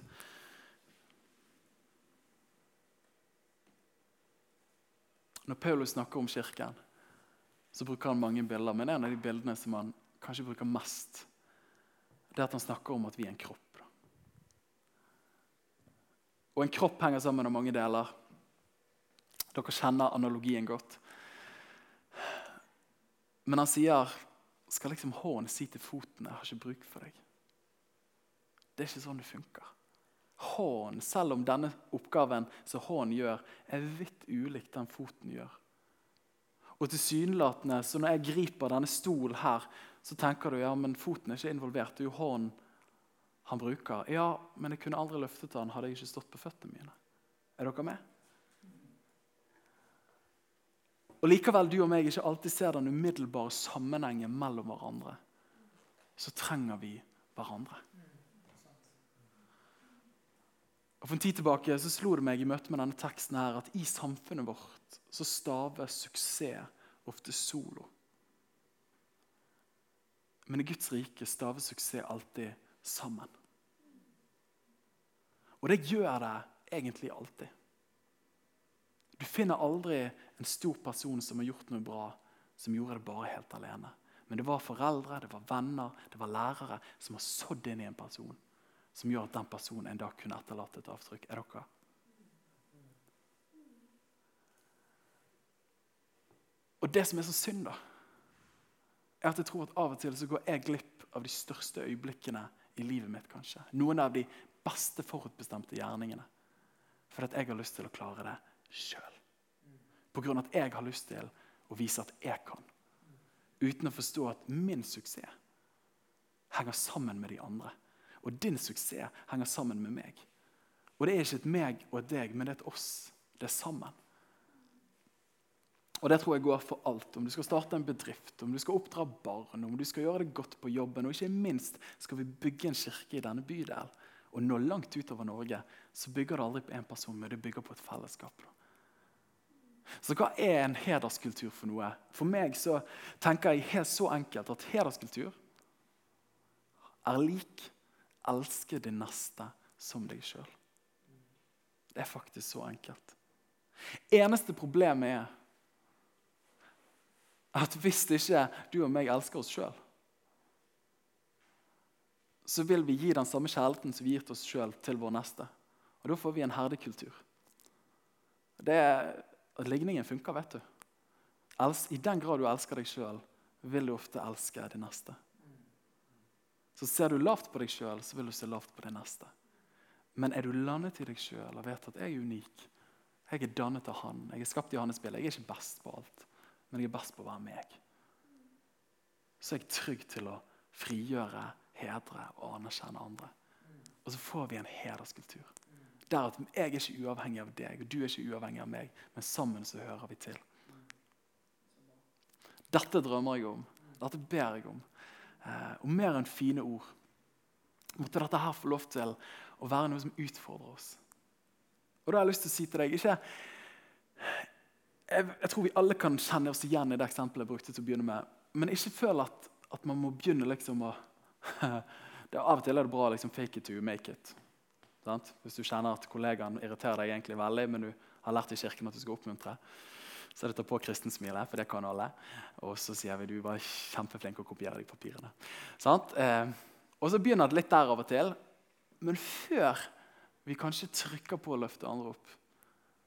Når 5.44 5.58
Paulus 5.58 5.90
snakker 5.90 6.20
om 6.20 6.28
kirken, 6.30 6.74
så 7.72 7.84
bruker 7.84 8.12
han 8.12 8.20
mange 8.20 8.42
bilder. 8.42 8.74
Men 8.76 8.88
en 8.88 9.04
av 9.04 9.10
de 9.10 9.16
bildene 9.16 9.56
som 9.56 9.74
han 9.74 9.92
kanskje 10.22 10.46
bruker 10.46 10.68
mest, 10.68 11.24
det 12.32 12.40
er 12.42 12.46
at 12.46 12.56
han 12.56 12.62
snakker 12.62 12.94
om 12.94 13.06
at 13.08 13.18
vi 13.18 13.26
er 13.26 13.32
en 13.32 13.40
kropp. 13.40 13.58
Og 16.52 16.64
en 16.64 16.72
kropp 16.72 17.00
henger 17.02 17.22
sammen 17.24 17.48
av 17.48 17.54
mange 17.54 17.72
deler. 17.72 18.10
Dere 19.52 19.74
kjenner 19.74 20.14
analogien 20.14 20.68
godt. 20.68 20.98
Men 23.44 23.64
han 23.64 23.68
sier 23.68 24.12
skal 24.72 24.92
liksom 24.94 25.12
hånden 25.12 25.50
si 25.52 25.66
til 25.66 25.80
foten 25.80 26.26
'Jeg 26.26 26.32
har 26.32 26.44
ikke 26.44 26.64
bruk 26.64 26.84
for 26.84 27.00
deg'. 27.00 27.18
Det 28.76 28.84
er 28.84 28.88
ikke 28.88 29.04
sånn 29.04 29.18
det 29.18 29.26
funker. 29.26 29.64
Hånden, 30.42 31.00
selv 31.04 31.36
om 31.36 31.44
denne 31.46 31.70
oppgaven 31.94 32.48
som 32.66 32.82
hånden 32.82 33.16
gjør, 33.16 33.42
er 33.70 33.84
vidt 34.00 34.24
ulikt 34.26 34.74
den 34.74 34.88
foten 34.90 35.34
gjør. 35.36 35.58
Og 36.82 36.90
tilsynelatende, 36.90 37.78
så 37.86 38.00
når 38.02 38.16
jeg 38.16 38.24
griper 38.32 38.72
denne 38.72 38.90
stolen 38.90 39.38
her, 39.38 39.68
så 40.02 40.16
tenker 40.18 40.50
du 40.50 40.58
ja, 40.58 40.72
men 40.74 40.98
foten 40.98 41.30
er 41.30 41.38
ikke 41.38 41.54
involvert. 41.54 41.94
Det 41.94 42.02
er 42.02 42.10
jo 42.10 42.16
hånden 42.16 42.50
han 43.52 43.58
bruker. 43.60 44.08
Ja, 44.10 44.32
men 44.56 44.74
jeg 44.74 44.82
kunne 44.82 44.98
aldri 44.98 45.20
løftet 45.22 45.54
han 45.58 45.70
hadde 45.74 45.90
jeg 45.90 46.00
ikke 46.00 46.10
stått 46.10 46.30
på 46.32 46.40
føttene 46.42 46.74
mine. 46.74 46.94
Er 47.58 47.68
dere 47.68 47.86
med? 47.86 48.08
Og 51.22 51.30
Likevel 51.30 51.70
du 51.70 51.76
og 51.84 51.90
meg 51.92 52.08
ikke 52.10 52.24
alltid 52.26 52.50
ser 52.50 52.74
den 52.74 52.90
umiddelbare 52.90 53.52
sammenhengen 53.54 54.32
mellom 54.34 54.72
hverandre, 54.72 55.14
så 56.18 56.34
trenger 56.34 56.80
vi 56.82 56.96
hverandre. 57.38 57.78
Og 61.02 61.08
For 61.08 61.16
en 61.16 61.22
tid 61.22 61.34
tilbake 61.40 61.74
så 61.82 61.90
slo 61.90 62.14
det 62.14 62.22
meg 62.22 62.40
i 62.40 62.46
møte 62.46 62.70
med 62.70 62.78
denne 62.78 62.98
teksten 62.98 63.38
her 63.38 63.58
at 63.58 63.72
i 63.74 63.82
samfunnet 63.88 64.46
vårt 64.46 64.98
så 65.10 65.26
staver 65.26 65.90
suksess 65.90 66.62
ofte 67.10 67.34
solo. 67.34 67.88
Men 70.46 70.62
i 70.62 70.66
Guds 70.66 70.92
rike 70.94 71.26
staver 71.26 71.64
suksess 71.64 72.06
alltid 72.06 72.54
sammen. 72.86 73.28
Og 75.62 75.70
det 75.70 75.82
gjør 75.90 76.22
det 76.22 76.36
egentlig 76.78 77.10
alltid. 77.10 77.50
Du 79.18 79.26
finner 79.26 79.62
aldri 79.62 80.04
en 80.06 80.48
stor 80.48 80.78
person 80.82 81.20
som 81.22 81.38
har 81.38 81.50
gjort 81.50 81.68
noe 81.70 81.82
bra, 81.86 82.06
som 82.58 82.74
gjorde 82.74 82.98
det 82.98 83.06
bare 83.06 83.30
helt 83.30 83.54
alene. 83.58 83.90
Men 84.26 84.38
det 84.38 84.46
var 84.46 84.62
foreldre, 84.62 85.20
det 85.22 85.30
var 85.34 85.44
venner, 85.50 85.92
det 86.10 86.18
var 86.18 86.30
lærere 86.30 86.78
som 86.98 87.18
har 87.18 87.26
sådd 87.26 87.66
inn 87.70 87.82
i 87.82 87.90
en 87.90 87.98
person 87.98 88.34
som 88.92 89.10
gjør 89.10 89.28
at 89.28 89.36
den 89.36 89.48
personen 89.50 89.92
en 89.92 90.00
dag 90.00 90.16
kunne 90.20 90.38
etterlate 90.38 90.82
et 90.82 90.90
avtrykk. 90.92 91.28
Er 91.30 91.40
dere? 91.40 91.64
Og 96.82 96.90
det 96.90 97.04
som 97.06 97.18
er 97.18 97.26
så 97.26 97.34
synd, 97.36 97.64
da, 97.68 97.76
er 99.22 99.30
at 99.30 99.38
jeg 99.38 99.46
tror 99.46 99.68
at 99.68 99.76
av 99.78 99.94
og 99.94 100.00
til 100.02 100.16
så 100.18 100.26
går 100.26 100.42
jeg 100.48 100.64
glipp 100.66 101.04
av 101.14 101.22
de 101.22 101.30
største 101.30 101.84
øyeblikkene 101.86 102.42
i 102.80 102.86
livet 102.86 103.10
mitt, 103.12 103.28
kanskje. 103.30 103.62
Noen 103.78 104.02
av 104.02 104.12
de 104.14 104.24
beste 104.64 105.04
forutbestemte 105.06 105.76
gjerningene. 105.78 106.24
For 107.12 107.26
at 107.26 107.36
jeg 107.36 107.50
har 107.50 107.58
lyst 107.58 107.76
til 107.76 107.86
å 107.86 107.92
klare 107.92 108.24
det 108.26 108.34
sjøl. 108.72 109.18
Pga. 110.12 110.34
at 110.40 110.54
jeg 110.54 110.72
har 110.72 110.84
lyst 110.84 111.08
til 111.08 111.28
å 111.68 111.76
vise 111.76 112.02
at 112.02 112.12
jeg 112.20 112.40
kan. 112.48 112.64
Uten 113.62 113.88
å 113.88 113.94
forstå 113.94 114.26
at 114.28 114.48
min 114.48 114.82
suksess 114.82 115.38
henger 116.52 116.76
sammen 116.76 117.20
med 117.20 117.30
de 117.30 117.38
andre. 117.40 117.70
Og 118.22 118.38
din 118.42 118.58
suksess 118.58 119.10
henger 119.30 119.48
sammen 119.48 119.82
med 119.82 119.94
meg. 119.96 120.20
Og 120.98 121.08
det 121.08 121.16
er 121.16 121.24
ikke 121.24 121.40
et 121.40 121.50
meg 121.56 121.82
og 121.90 121.98
et 121.98 122.12
deg, 122.12 122.34
men 122.34 122.46
det 122.46 122.54
er 122.54 122.60
et 122.60 122.68
oss. 122.70 122.86
Det 123.38 123.48
er 123.48 123.54
sammen. 123.54 123.98
Og 126.02 126.10
det 126.10 126.18
tror 126.22 126.34
jeg 126.34 126.42
går 126.42 126.62
for 126.62 126.82
alt. 126.86 127.16
Om 127.16 127.26
du 127.26 127.30
skal 127.30 127.46
starte 127.46 127.78
en 127.78 127.86
bedrift, 127.86 128.34
om 128.42 128.54
du 128.54 128.58
skal 128.58 128.78
oppdra 128.78 129.04
barn, 129.06 129.64
om 129.64 129.76
du 129.78 129.84
skal 129.86 130.06
gjøre 130.06 130.24
det 130.24 130.34
godt 130.34 130.56
på 130.62 130.70
jobben, 130.70 131.06
og 131.06 131.14
ikke 131.14 131.30
minst 131.30 131.78
skal 132.02 132.18
vi 132.18 132.26
bygge 132.46 132.70
en 132.70 132.78
kirke 132.78 133.18
i 133.18 133.22
denne 133.22 133.44
bydelen 133.46 133.90
og 134.32 134.40
nå 134.40 134.56
langt 134.64 134.96
utover 134.96 135.26
Norge, 135.28 135.58
så 135.92 136.10
bygger 136.10 136.38
det 136.40 136.44
aldri 136.44 136.62
på 136.64 136.72
én 136.72 136.86
person, 136.88 137.18
men 137.20 137.30
det 137.30 137.42
bygger 137.42 137.64
på 137.64 137.74
et 137.74 137.84
fellesskap. 137.84 138.46
Så 140.00 140.16
hva 140.16 140.30
er 140.40 140.62
en 140.62 140.76
hederskultur 140.78 141.50
for 141.52 141.68
noe? 141.68 141.90
For 142.16 142.28
meg 142.28 142.56
så 142.56 142.78
tenker 143.20 143.52
jeg 143.52 143.68
helt 143.74 143.90
så 143.90 144.08
enkelt 144.14 144.54
at 144.54 144.64
hederskultur 144.72 145.34
er 147.10 147.20
lik 147.20 147.66
elske 148.28 148.78
din 148.82 149.00
neste 149.00 149.48
som 149.80 150.06
deg 150.08 150.22
sjøl. 150.24 150.48
Det 151.92 152.00
er 152.00 152.08
faktisk 152.08 152.54
så 152.54 152.66
enkelt. 152.68 153.16
Eneste 154.14 154.54
problemet 154.56 155.16
er 155.16 155.26
at 157.52 157.74
hvis 157.82 158.06
ikke 158.14 158.46
du 158.72 158.78
og 158.84 158.92
meg 158.92 159.10
elsker 159.12 159.42
oss 159.42 159.50
sjøl, 159.52 159.74
så 162.48 162.64
vil 162.68 162.84
vi 162.84 162.96
gi 162.98 163.12
den 163.16 163.28
samme 163.28 163.50
kjærligheten 163.50 163.92
som 163.94 164.06
vi 164.06 164.14
gir 164.14 164.24
til 164.26 164.34
oss 164.34 164.46
sjøl, 164.46 164.72
til 164.84 164.98
vår 165.00 165.12
neste. 165.14 165.44
Og 166.02 166.10
da 166.10 166.16
får 166.18 166.32
vi 166.36 166.44
en 166.44 166.54
herdekultur. 166.54 167.14
Det 168.62 168.78
ligningen 169.68 170.04
funker, 170.04 170.32
vet 170.36 170.56
du. 170.56 170.60
I 171.94 172.00
den 172.02 172.22
grad 172.22 172.40
du 172.40 172.48
elsker 172.48 172.80
deg 172.80 172.88
sjøl, 172.88 173.20
vil 173.62 173.86
du 173.86 173.94
ofte 173.94 174.22
elske 174.22 174.64
din 174.72 174.82
neste. 174.82 175.14
Så 176.82 176.88
ser 176.90 177.12
du 177.12 177.20
lavt 177.22 177.46
på 177.52 177.60
deg 177.62 177.70
sjøl, 177.70 178.00
så 178.02 178.16
vil 178.18 178.26
du 178.26 178.34
se 178.34 178.48
lavt 178.50 178.72
på 178.74 178.82
det 178.82 178.90
neste. 178.90 179.28
Men 180.18 180.32
er 180.34 180.42
du 180.42 180.50
landet 180.50 180.98
i 180.98 181.04
deg 181.06 181.20
sjøl 181.20 181.60
og 181.60 181.62
vet 181.62 181.84
at 181.92 182.00
jeg 182.02 182.10
er 182.10 182.24
unik, 182.24 182.64
jeg 183.30 183.44
er 183.46 183.52
dannet 183.54 183.86
av 183.86 184.00
Han, 184.02 184.24
jeg 184.34 184.42
er 184.42 184.50
skapt 184.50 184.74
i 184.74 184.80
hans 184.80 184.98
bilde, 184.98 185.20
jeg 185.22 185.30
er 185.30 185.36
ikke 185.36 185.52
best 185.54 185.78
på 185.84 185.92
alt, 185.94 186.26
men 186.72 186.82
jeg 186.82 186.90
er 186.90 186.96
best 186.98 187.14
på 187.14 187.22
å 187.22 187.28
være 187.28 187.44
meg, 187.46 187.78
så 189.38 189.54
er 189.54 189.62
jeg 189.62 189.70
trygg 189.78 190.04
til 190.10 190.32
å 190.32 190.36
frigjøre 190.82 191.46
hedre 191.78 192.26
og 192.42 192.58
anerkjenne 192.58 193.06
andre. 193.06 193.30
Og 194.02 194.10
så 194.10 194.26
får 194.26 194.50
vi 194.50 194.58
en 194.58 194.72
hederskultur. 194.74 195.54
Der 196.10 196.32
at 196.32 196.42
jeg 196.42 196.66
er 196.66 196.74
ikke 196.82 197.06
uavhengig 197.06 197.44
av 197.46 197.54
deg, 197.62 197.86
og 197.86 197.94
du 197.94 198.00
er 198.02 198.10
ikke 198.10 198.26
uavhengig 198.26 198.66
av 198.66 198.72
meg, 198.74 198.90
men 199.14 199.30
sammen 199.30 199.70
så 199.70 199.78
hører 199.86 200.10
vi 200.10 200.18
til. 200.26 200.42
Dette 202.74 203.06
drømmer 203.06 203.38
jeg 203.38 203.52
om. 203.54 203.62
Dette 204.02 204.18
ber 204.18 204.58
jeg 204.58 204.66
om. 204.66 204.82
Eh, 205.46 205.72
og 205.82 205.88
mer 205.90 206.18
enn 206.18 206.28
fine 206.28 206.64
ord. 206.64 206.86
Måtte 207.98 208.22
dette 208.22 208.40
her 208.40 208.56
få 208.56 208.70
lov 208.72 208.86
til 208.92 209.14
å 209.62 209.70
være 209.70 209.92
noe 209.92 210.02
som 210.02 210.14
utfordrer 210.16 210.74
oss. 210.74 210.92
Og 212.02 212.12
da 212.12 212.18
har 212.18 212.26
jeg 212.26 212.32
lyst 212.32 212.46
til 212.46 212.50
å 212.50 212.54
si 212.56 212.66
til 212.66 212.82
deg 212.82 212.94
ikke, 212.96 213.16
jeg, 215.12 215.26
jeg, 215.28 215.50
tror 215.52 215.66
vi 215.66 215.74
alle 215.78 215.96
kan 215.98 216.16
kjenne 216.18 216.52
oss 216.54 216.64
igjen 216.66 216.94
i 216.94 216.98
det 216.98 217.06
eksempelet 217.06 217.44
jeg 217.44 217.50
brukte 217.50 217.74
til 217.74 217.84
å 217.84 217.88
begynne 217.88 218.06
med. 218.06 218.30
Men 218.58 218.72
ikke 218.72 218.94
føl 218.94 219.22
at, 219.24 219.50
at 219.76 219.84
man 219.88 220.00
må 220.00 220.12
begynne 220.16 220.48
liksom 220.48 220.86
å 220.88 220.94
det, 222.30 222.38
Av 222.38 222.60
og 222.60 222.64
til 222.64 222.78
er 222.78 222.86
det 222.86 222.92
bra 222.92 223.08
å 223.08 223.12
liksom, 223.14 223.32
fake 223.34 223.60
it 223.60 223.66
to 223.68 223.80
make 223.84 224.10
it. 224.12 224.34
Sant? 225.02 225.32
Hvis 225.42 225.58
du 225.58 225.64
kjenner 225.66 225.96
at 225.96 226.06
kollegaen 226.10 226.60
irriterer 226.62 227.02
deg 227.02 227.12
egentlig 227.12 227.38
veldig, 227.38 227.64
men 227.70 227.88
du 227.88 227.90
har 228.22 228.36
lært 228.36 228.54
i 228.54 228.58
kirken 228.60 228.88
at 228.88 228.96
du 228.96 229.02
skal 229.02 229.16
oppmuntre, 229.16 229.56
så 230.34 230.48
det 230.48 230.56
ta 230.58 230.64
på 230.66 230.78
kristensmilet, 230.82 231.50
for 231.50 231.60
det 231.60 231.68
kan 231.70 231.84
alle. 231.86 232.08
Og 232.66 232.78
så 232.80 232.96
sier 232.96 233.18
vi 233.20 233.28
du 233.30 233.36
var 233.44 233.60
kjempeflink 233.62 234.40
å 234.40 234.46
kopiere 234.48 234.80
de 234.80 234.88
papirene. 234.88 235.32
Eh, 236.16 236.54
og 237.02 237.12
så 237.12 237.20
begynner 237.20 237.50
det 237.50 237.60
litt 237.60 237.70
der 237.72 237.92
av 237.92 238.00
og 238.00 238.08
til. 238.08 238.32
Men 239.02 239.18
før 239.18 239.80
vi 240.48 240.58
kanskje 240.58 240.90
trykker 240.94 241.40
på 241.42 241.54
å 241.54 241.60
løfte 241.60 241.90
andre 241.90 242.14
opp, 242.14 242.32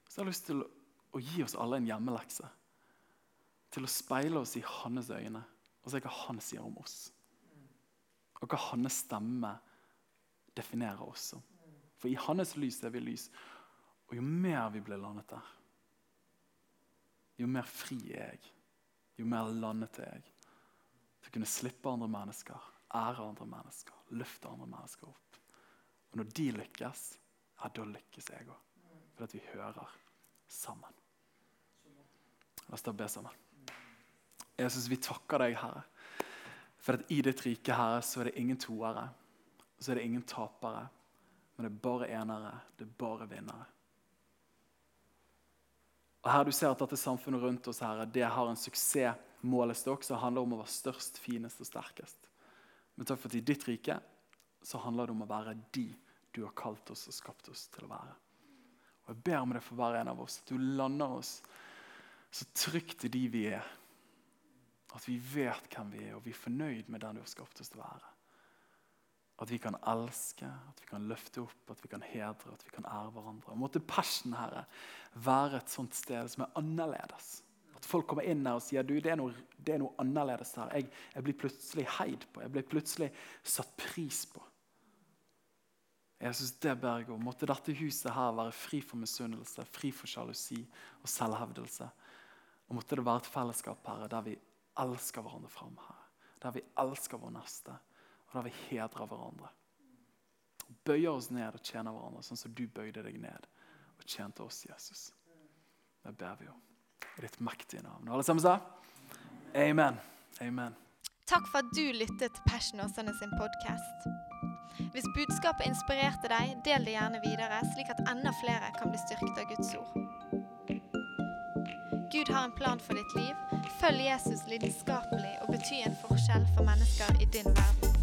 så 0.07 0.21
har 0.21 0.27
jeg 0.27 0.33
lyst 0.35 0.47
til 0.51 0.61
å 0.61 1.23
gi 1.23 1.43
oss 1.43 1.57
alle 1.59 1.81
en 1.81 1.89
hjemmelekse. 1.89 2.47
Til 3.75 3.87
å 3.87 3.91
speile 3.91 4.43
oss 4.43 4.55
i 4.59 4.63
hans 4.63 5.11
øyne 5.11 5.41
og 5.85 5.91
se 5.91 6.01
hva 6.01 6.13
han 6.25 6.39
sier 6.43 6.63
om 6.65 6.77
oss 6.81 7.05
og 8.45 8.51
hva 8.51 8.61
hans 8.69 9.01
stemme 9.05 9.51
definerer 10.55 11.03
oss 11.05 11.31
som. 11.33 11.43
For 11.97 12.11
i 12.11 12.17
hans 12.27 12.55
lys 12.59 12.81
er 12.83 12.93
vi 12.93 13.01
lys. 13.03 13.29
Og 14.09 14.19
jo 14.19 14.25
mer 14.25 14.69
vi 14.73 14.83
blir 14.85 15.01
landet 15.01 15.27
der, 15.31 15.45
jo 17.37 17.47
mer 17.51 17.67
fri 17.67 17.97
er 18.13 18.35
jeg. 18.35 18.51
Jo 19.19 19.27
mer 19.29 19.51
landet 19.51 19.99
er 20.03 20.17
jeg. 20.17 20.25
Til 21.21 21.31
å 21.31 21.35
kunne 21.37 21.49
slippe 21.49 21.91
andre 21.91 22.09
mennesker, 22.11 22.67
ære 22.95 23.25
andre 23.25 23.47
mennesker, 23.49 24.03
løfte 24.19 24.51
andre 24.51 24.67
mennesker 24.71 25.09
opp. 25.09 25.39
Og 26.11 26.19
når 26.21 26.29
de 26.37 26.49
lykkes, 26.59 27.05
ja, 27.61 27.71
da 27.71 27.87
lykkes 27.89 28.29
jeg 28.31 28.51
òg. 28.51 28.61
Fordi 29.15 29.39
vi 29.39 29.49
hører 29.53 29.97
sammen. 30.51 31.01
La 32.65 32.77
oss 32.77 32.83
da 32.83 32.93
be 32.95 33.07
sammen. 33.11 33.43
Jesus, 34.55 34.87
vi 34.91 34.99
takker 35.03 35.43
deg, 35.43 35.57
Herre 35.59 35.83
for 36.85 36.99
at 36.99 37.09
i 37.09 37.21
ditt 37.25 37.41
rike, 37.41 37.73
Herre, 37.73 38.01
så 38.05 38.21
er 38.21 38.29
det 38.29 38.37
ingen 38.37 38.59
toere. 38.61 39.07
Så 39.81 39.91
er 39.91 39.97
det 39.97 40.03
ingen 40.05 40.25
tapere. 40.29 40.83
Men 41.55 41.65
det 41.65 41.71
er 41.71 41.79
bare 41.81 42.09
enere. 42.13 42.51
Det 42.77 42.85
er 42.85 42.91
bare 42.99 43.25
vinnere. 43.31 43.65
Og 46.25 46.31
her 46.31 46.45
Du 46.45 46.51
ser 46.51 46.73
at 46.73 46.81
dette 46.81 46.97
samfunnet 46.97 47.41
rundt 47.41 47.67
oss 47.69 47.83
her, 47.85 48.01
det 48.09 48.25
har 48.25 48.49
en 48.49 48.57
suksessmålestokk 48.57 50.03
som 50.03 50.17
handler 50.17 50.41
om 50.41 50.55
å 50.55 50.61
være 50.63 50.73
størst, 50.73 51.19
finest 51.21 51.61
og 51.61 51.69
sterkest. 51.69 52.31
Men 52.95 53.05
takk 53.05 53.21
for 53.21 53.29
at 53.29 53.37
i 53.37 53.45
ditt 53.45 53.65
rike 53.69 53.99
så 54.65 54.81
handler 54.81 55.05
det 55.05 55.13
om 55.13 55.21
å 55.21 55.29
være 55.29 55.53
de 55.75 55.85
du 56.33 56.41
har 56.43 56.55
kalt 56.57 56.89
oss 56.91 57.05
og 57.07 57.15
skapt 57.15 57.51
oss 57.53 57.67
til 57.71 57.85
å 57.85 57.91
være. 57.93 58.15
Og 59.05 59.13
Jeg 59.13 59.21
ber 59.27 59.37
om 59.43 59.53
det 59.53 59.61
for 59.61 59.77
hver 59.77 59.99
en 59.99 60.09
av 60.11 60.21
oss, 60.23 60.39
at 60.41 60.49
du 60.49 60.57
lander 60.57 61.13
oss 61.19 61.37
så 62.33 62.47
trygt 62.57 63.05
i 63.05 63.11
de 63.13 63.21
vi 63.31 63.45
er. 63.53 63.67
At 64.97 65.05
vi 65.07 65.19
vet 65.19 65.69
hvem 65.69 65.93
vi 65.93 66.01
er, 66.07 66.15
og 66.17 66.25
vi 66.25 66.33
er 66.33 66.41
fornøyd 66.41 66.89
med 66.89 67.05
den 67.05 67.19
du 67.19 67.21
har 67.21 67.29
skapt 67.29 67.61
oss 67.61 67.69
til 67.69 67.83
å 67.83 67.85
være. 67.85 68.11
At 69.41 69.51
vi 69.51 69.57
kan 69.59 69.75
elske, 69.91 70.47
at 70.47 70.79
vi 70.79 70.87
kan 70.87 71.07
løfte 71.09 71.41
opp, 71.43 71.71
at 71.73 71.81
vi 71.83 71.89
kan 71.91 72.03
hedre, 72.07 72.53
at 72.53 72.63
vi 72.63 72.71
kan 72.71 72.85
ære 72.87 73.11
hverandre. 73.11 73.51
Og 73.51 73.59
Måtte 73.59 73.81
Passion 73.83 74.35
Herre, 74.37 74.63
være 75.15 75.59
et 75.59 75.71
sånt 75.71 75.95
sted 75.95 76.29
som 76.31 76.45
er 76.45 76.55
annerledes. 76.59 77.41
At 77.75 77.87
folk 77.87 78.07
kommer 78.07 78.23
inn 78.27 78.45
her 78.47 78.59
og 78.59 78.63
sier 78.63 78.85
du, 78.87 78.95
det 79.03 79.11
er 79.11 79.19
noe, 79.19 79.35
det 79.59 79.75
er 79.75 79.81
noe 79.83 79.95
annerledes 80.01 80.55
her. 80.55 80.71
Jeg, 80.77 80.87
jeg, 81.13 81.25
blir 81.27 81.39
plutselig 81.43 81.87
heid 81.97 82.27
på, 82.31 82.43
jeg 82.45 82.53
blir 82.53 82.67
plutselig 82.71 83.11
satt 83.43 83.75
pris 83.79 84.23
på. 84.31 84.43
Jeg 86.23 86.37
synes 86.39 86.55
det 86.63 86.77
ber 86.79 87.01
jeg 87.03 87.11
om. 87.11 87.25
Måtte 87.27 87.47
dette 87.49 87.75
huset 87.75 88.13
her 88.15 88.31
være 88.37 88.55
fri 88.55 88.79
for 88.81 88.97
misunnelse, 89.01 89.65
fri 89.67 89.91
for 89.93 90.09
sjalusi 90.09 90.61
og 91.01 91.11
selvhevdelse. 91.11 91.89
Og 92.69 92.79
måtte 92.79 92.97
det 92.97 93.05
være 93.05 93.21
et 93.21 93.33
fellesskap 93.33 93.91
her 93.91 94.07
der 94.09 94.23
vi 94.25 94.37
elsker 94.81 95.25
hverandre 95.25 95.51
fram 95.51 95.75
her. 95.83 95.99
Der 96.41 96.55
vi 96.55 96.63
elsker 96.81 97.19
vår 97.19 97.35
neste, 97.35 97.75
der 98.35 98.47
vi 98.47 98.53
hedrer 98.69 99.09
hverandre. 99.09 99.51
Bøyer 100.85 101.11
oss 101.11 101.29
ned 101.33 101.57
og 101.57 101.63
tjener 101.65 101.93
hverandre 101.93 102.23
sånn 102.25 102.39
som 102.39 102.53
du 102.55 102.65
bøyde 102.67 103.03
deg 103.05 103.19
ned 103.21 103.47
og 103.95 104.05
tjente 104.05 104.43
oss, 104.45 104.63
Jesus. 104.69 105.07
Det 106.05 106.13
ber 106.17 106.35
vi 106.39 106.49
om. 106.51 106.61
I 107.17 107.23
ditt 107.23 107.39
mektige 107.39 107.81
navn. 107.85 108.09
Alle 108.09 108.23
sammen 108.23 108.43
sa? 108.43 108.59
Amen. 109.55 109.97
Amen. 110.41 110.75
Takk 111.25 111.47
for 111.49 111.63
at 111.63 111.71
du 111.73 111.85
lyttet 111.95 112.33
til 112.35 112.43
Passion 112.45 112.83
Åsane 112.83 113.13
sin 113.17 113.31
podkast. 113.39 114.09
Hvis 114.93 115.07
budskapet 115.15 115.65
inspirerte 115.65 116.29
deg, 116.29 116.57
del 116.67 116.85
det 116.85 116.93
gjerne 116.97 117.21
videre, 117.23 117.61
slik 117.73 117.89
at 117.93 118.03
enda 118.11 118.33
flere 118.43 118.69
kan 118.77 118.91
bli 118.91 118.99
styrket 119.05 119.41
av 119.41 119.49
Guds 119.53 119.71
ord. 119.79 119.91
Gud 122.13 122.29
har 122.35 122.43
en 122.43 122.55
plan 122.59 122.79
for 122.79 122.99
ditt 122.99 123.15
liv. 123.15 123.35
Følg 123.81 124.05
Jesus 124.05 124.45
lidenskapelig 124.51 125.35
og 125.41 125.51
bety 125.55 125.81
en 125.87 125.99
forskjell 126.03 126.47
for 126.53 126.67
mennesker 126.67 127.21
i 127.23 127.31
din 127.33 127.49
verden. 127.57 127.94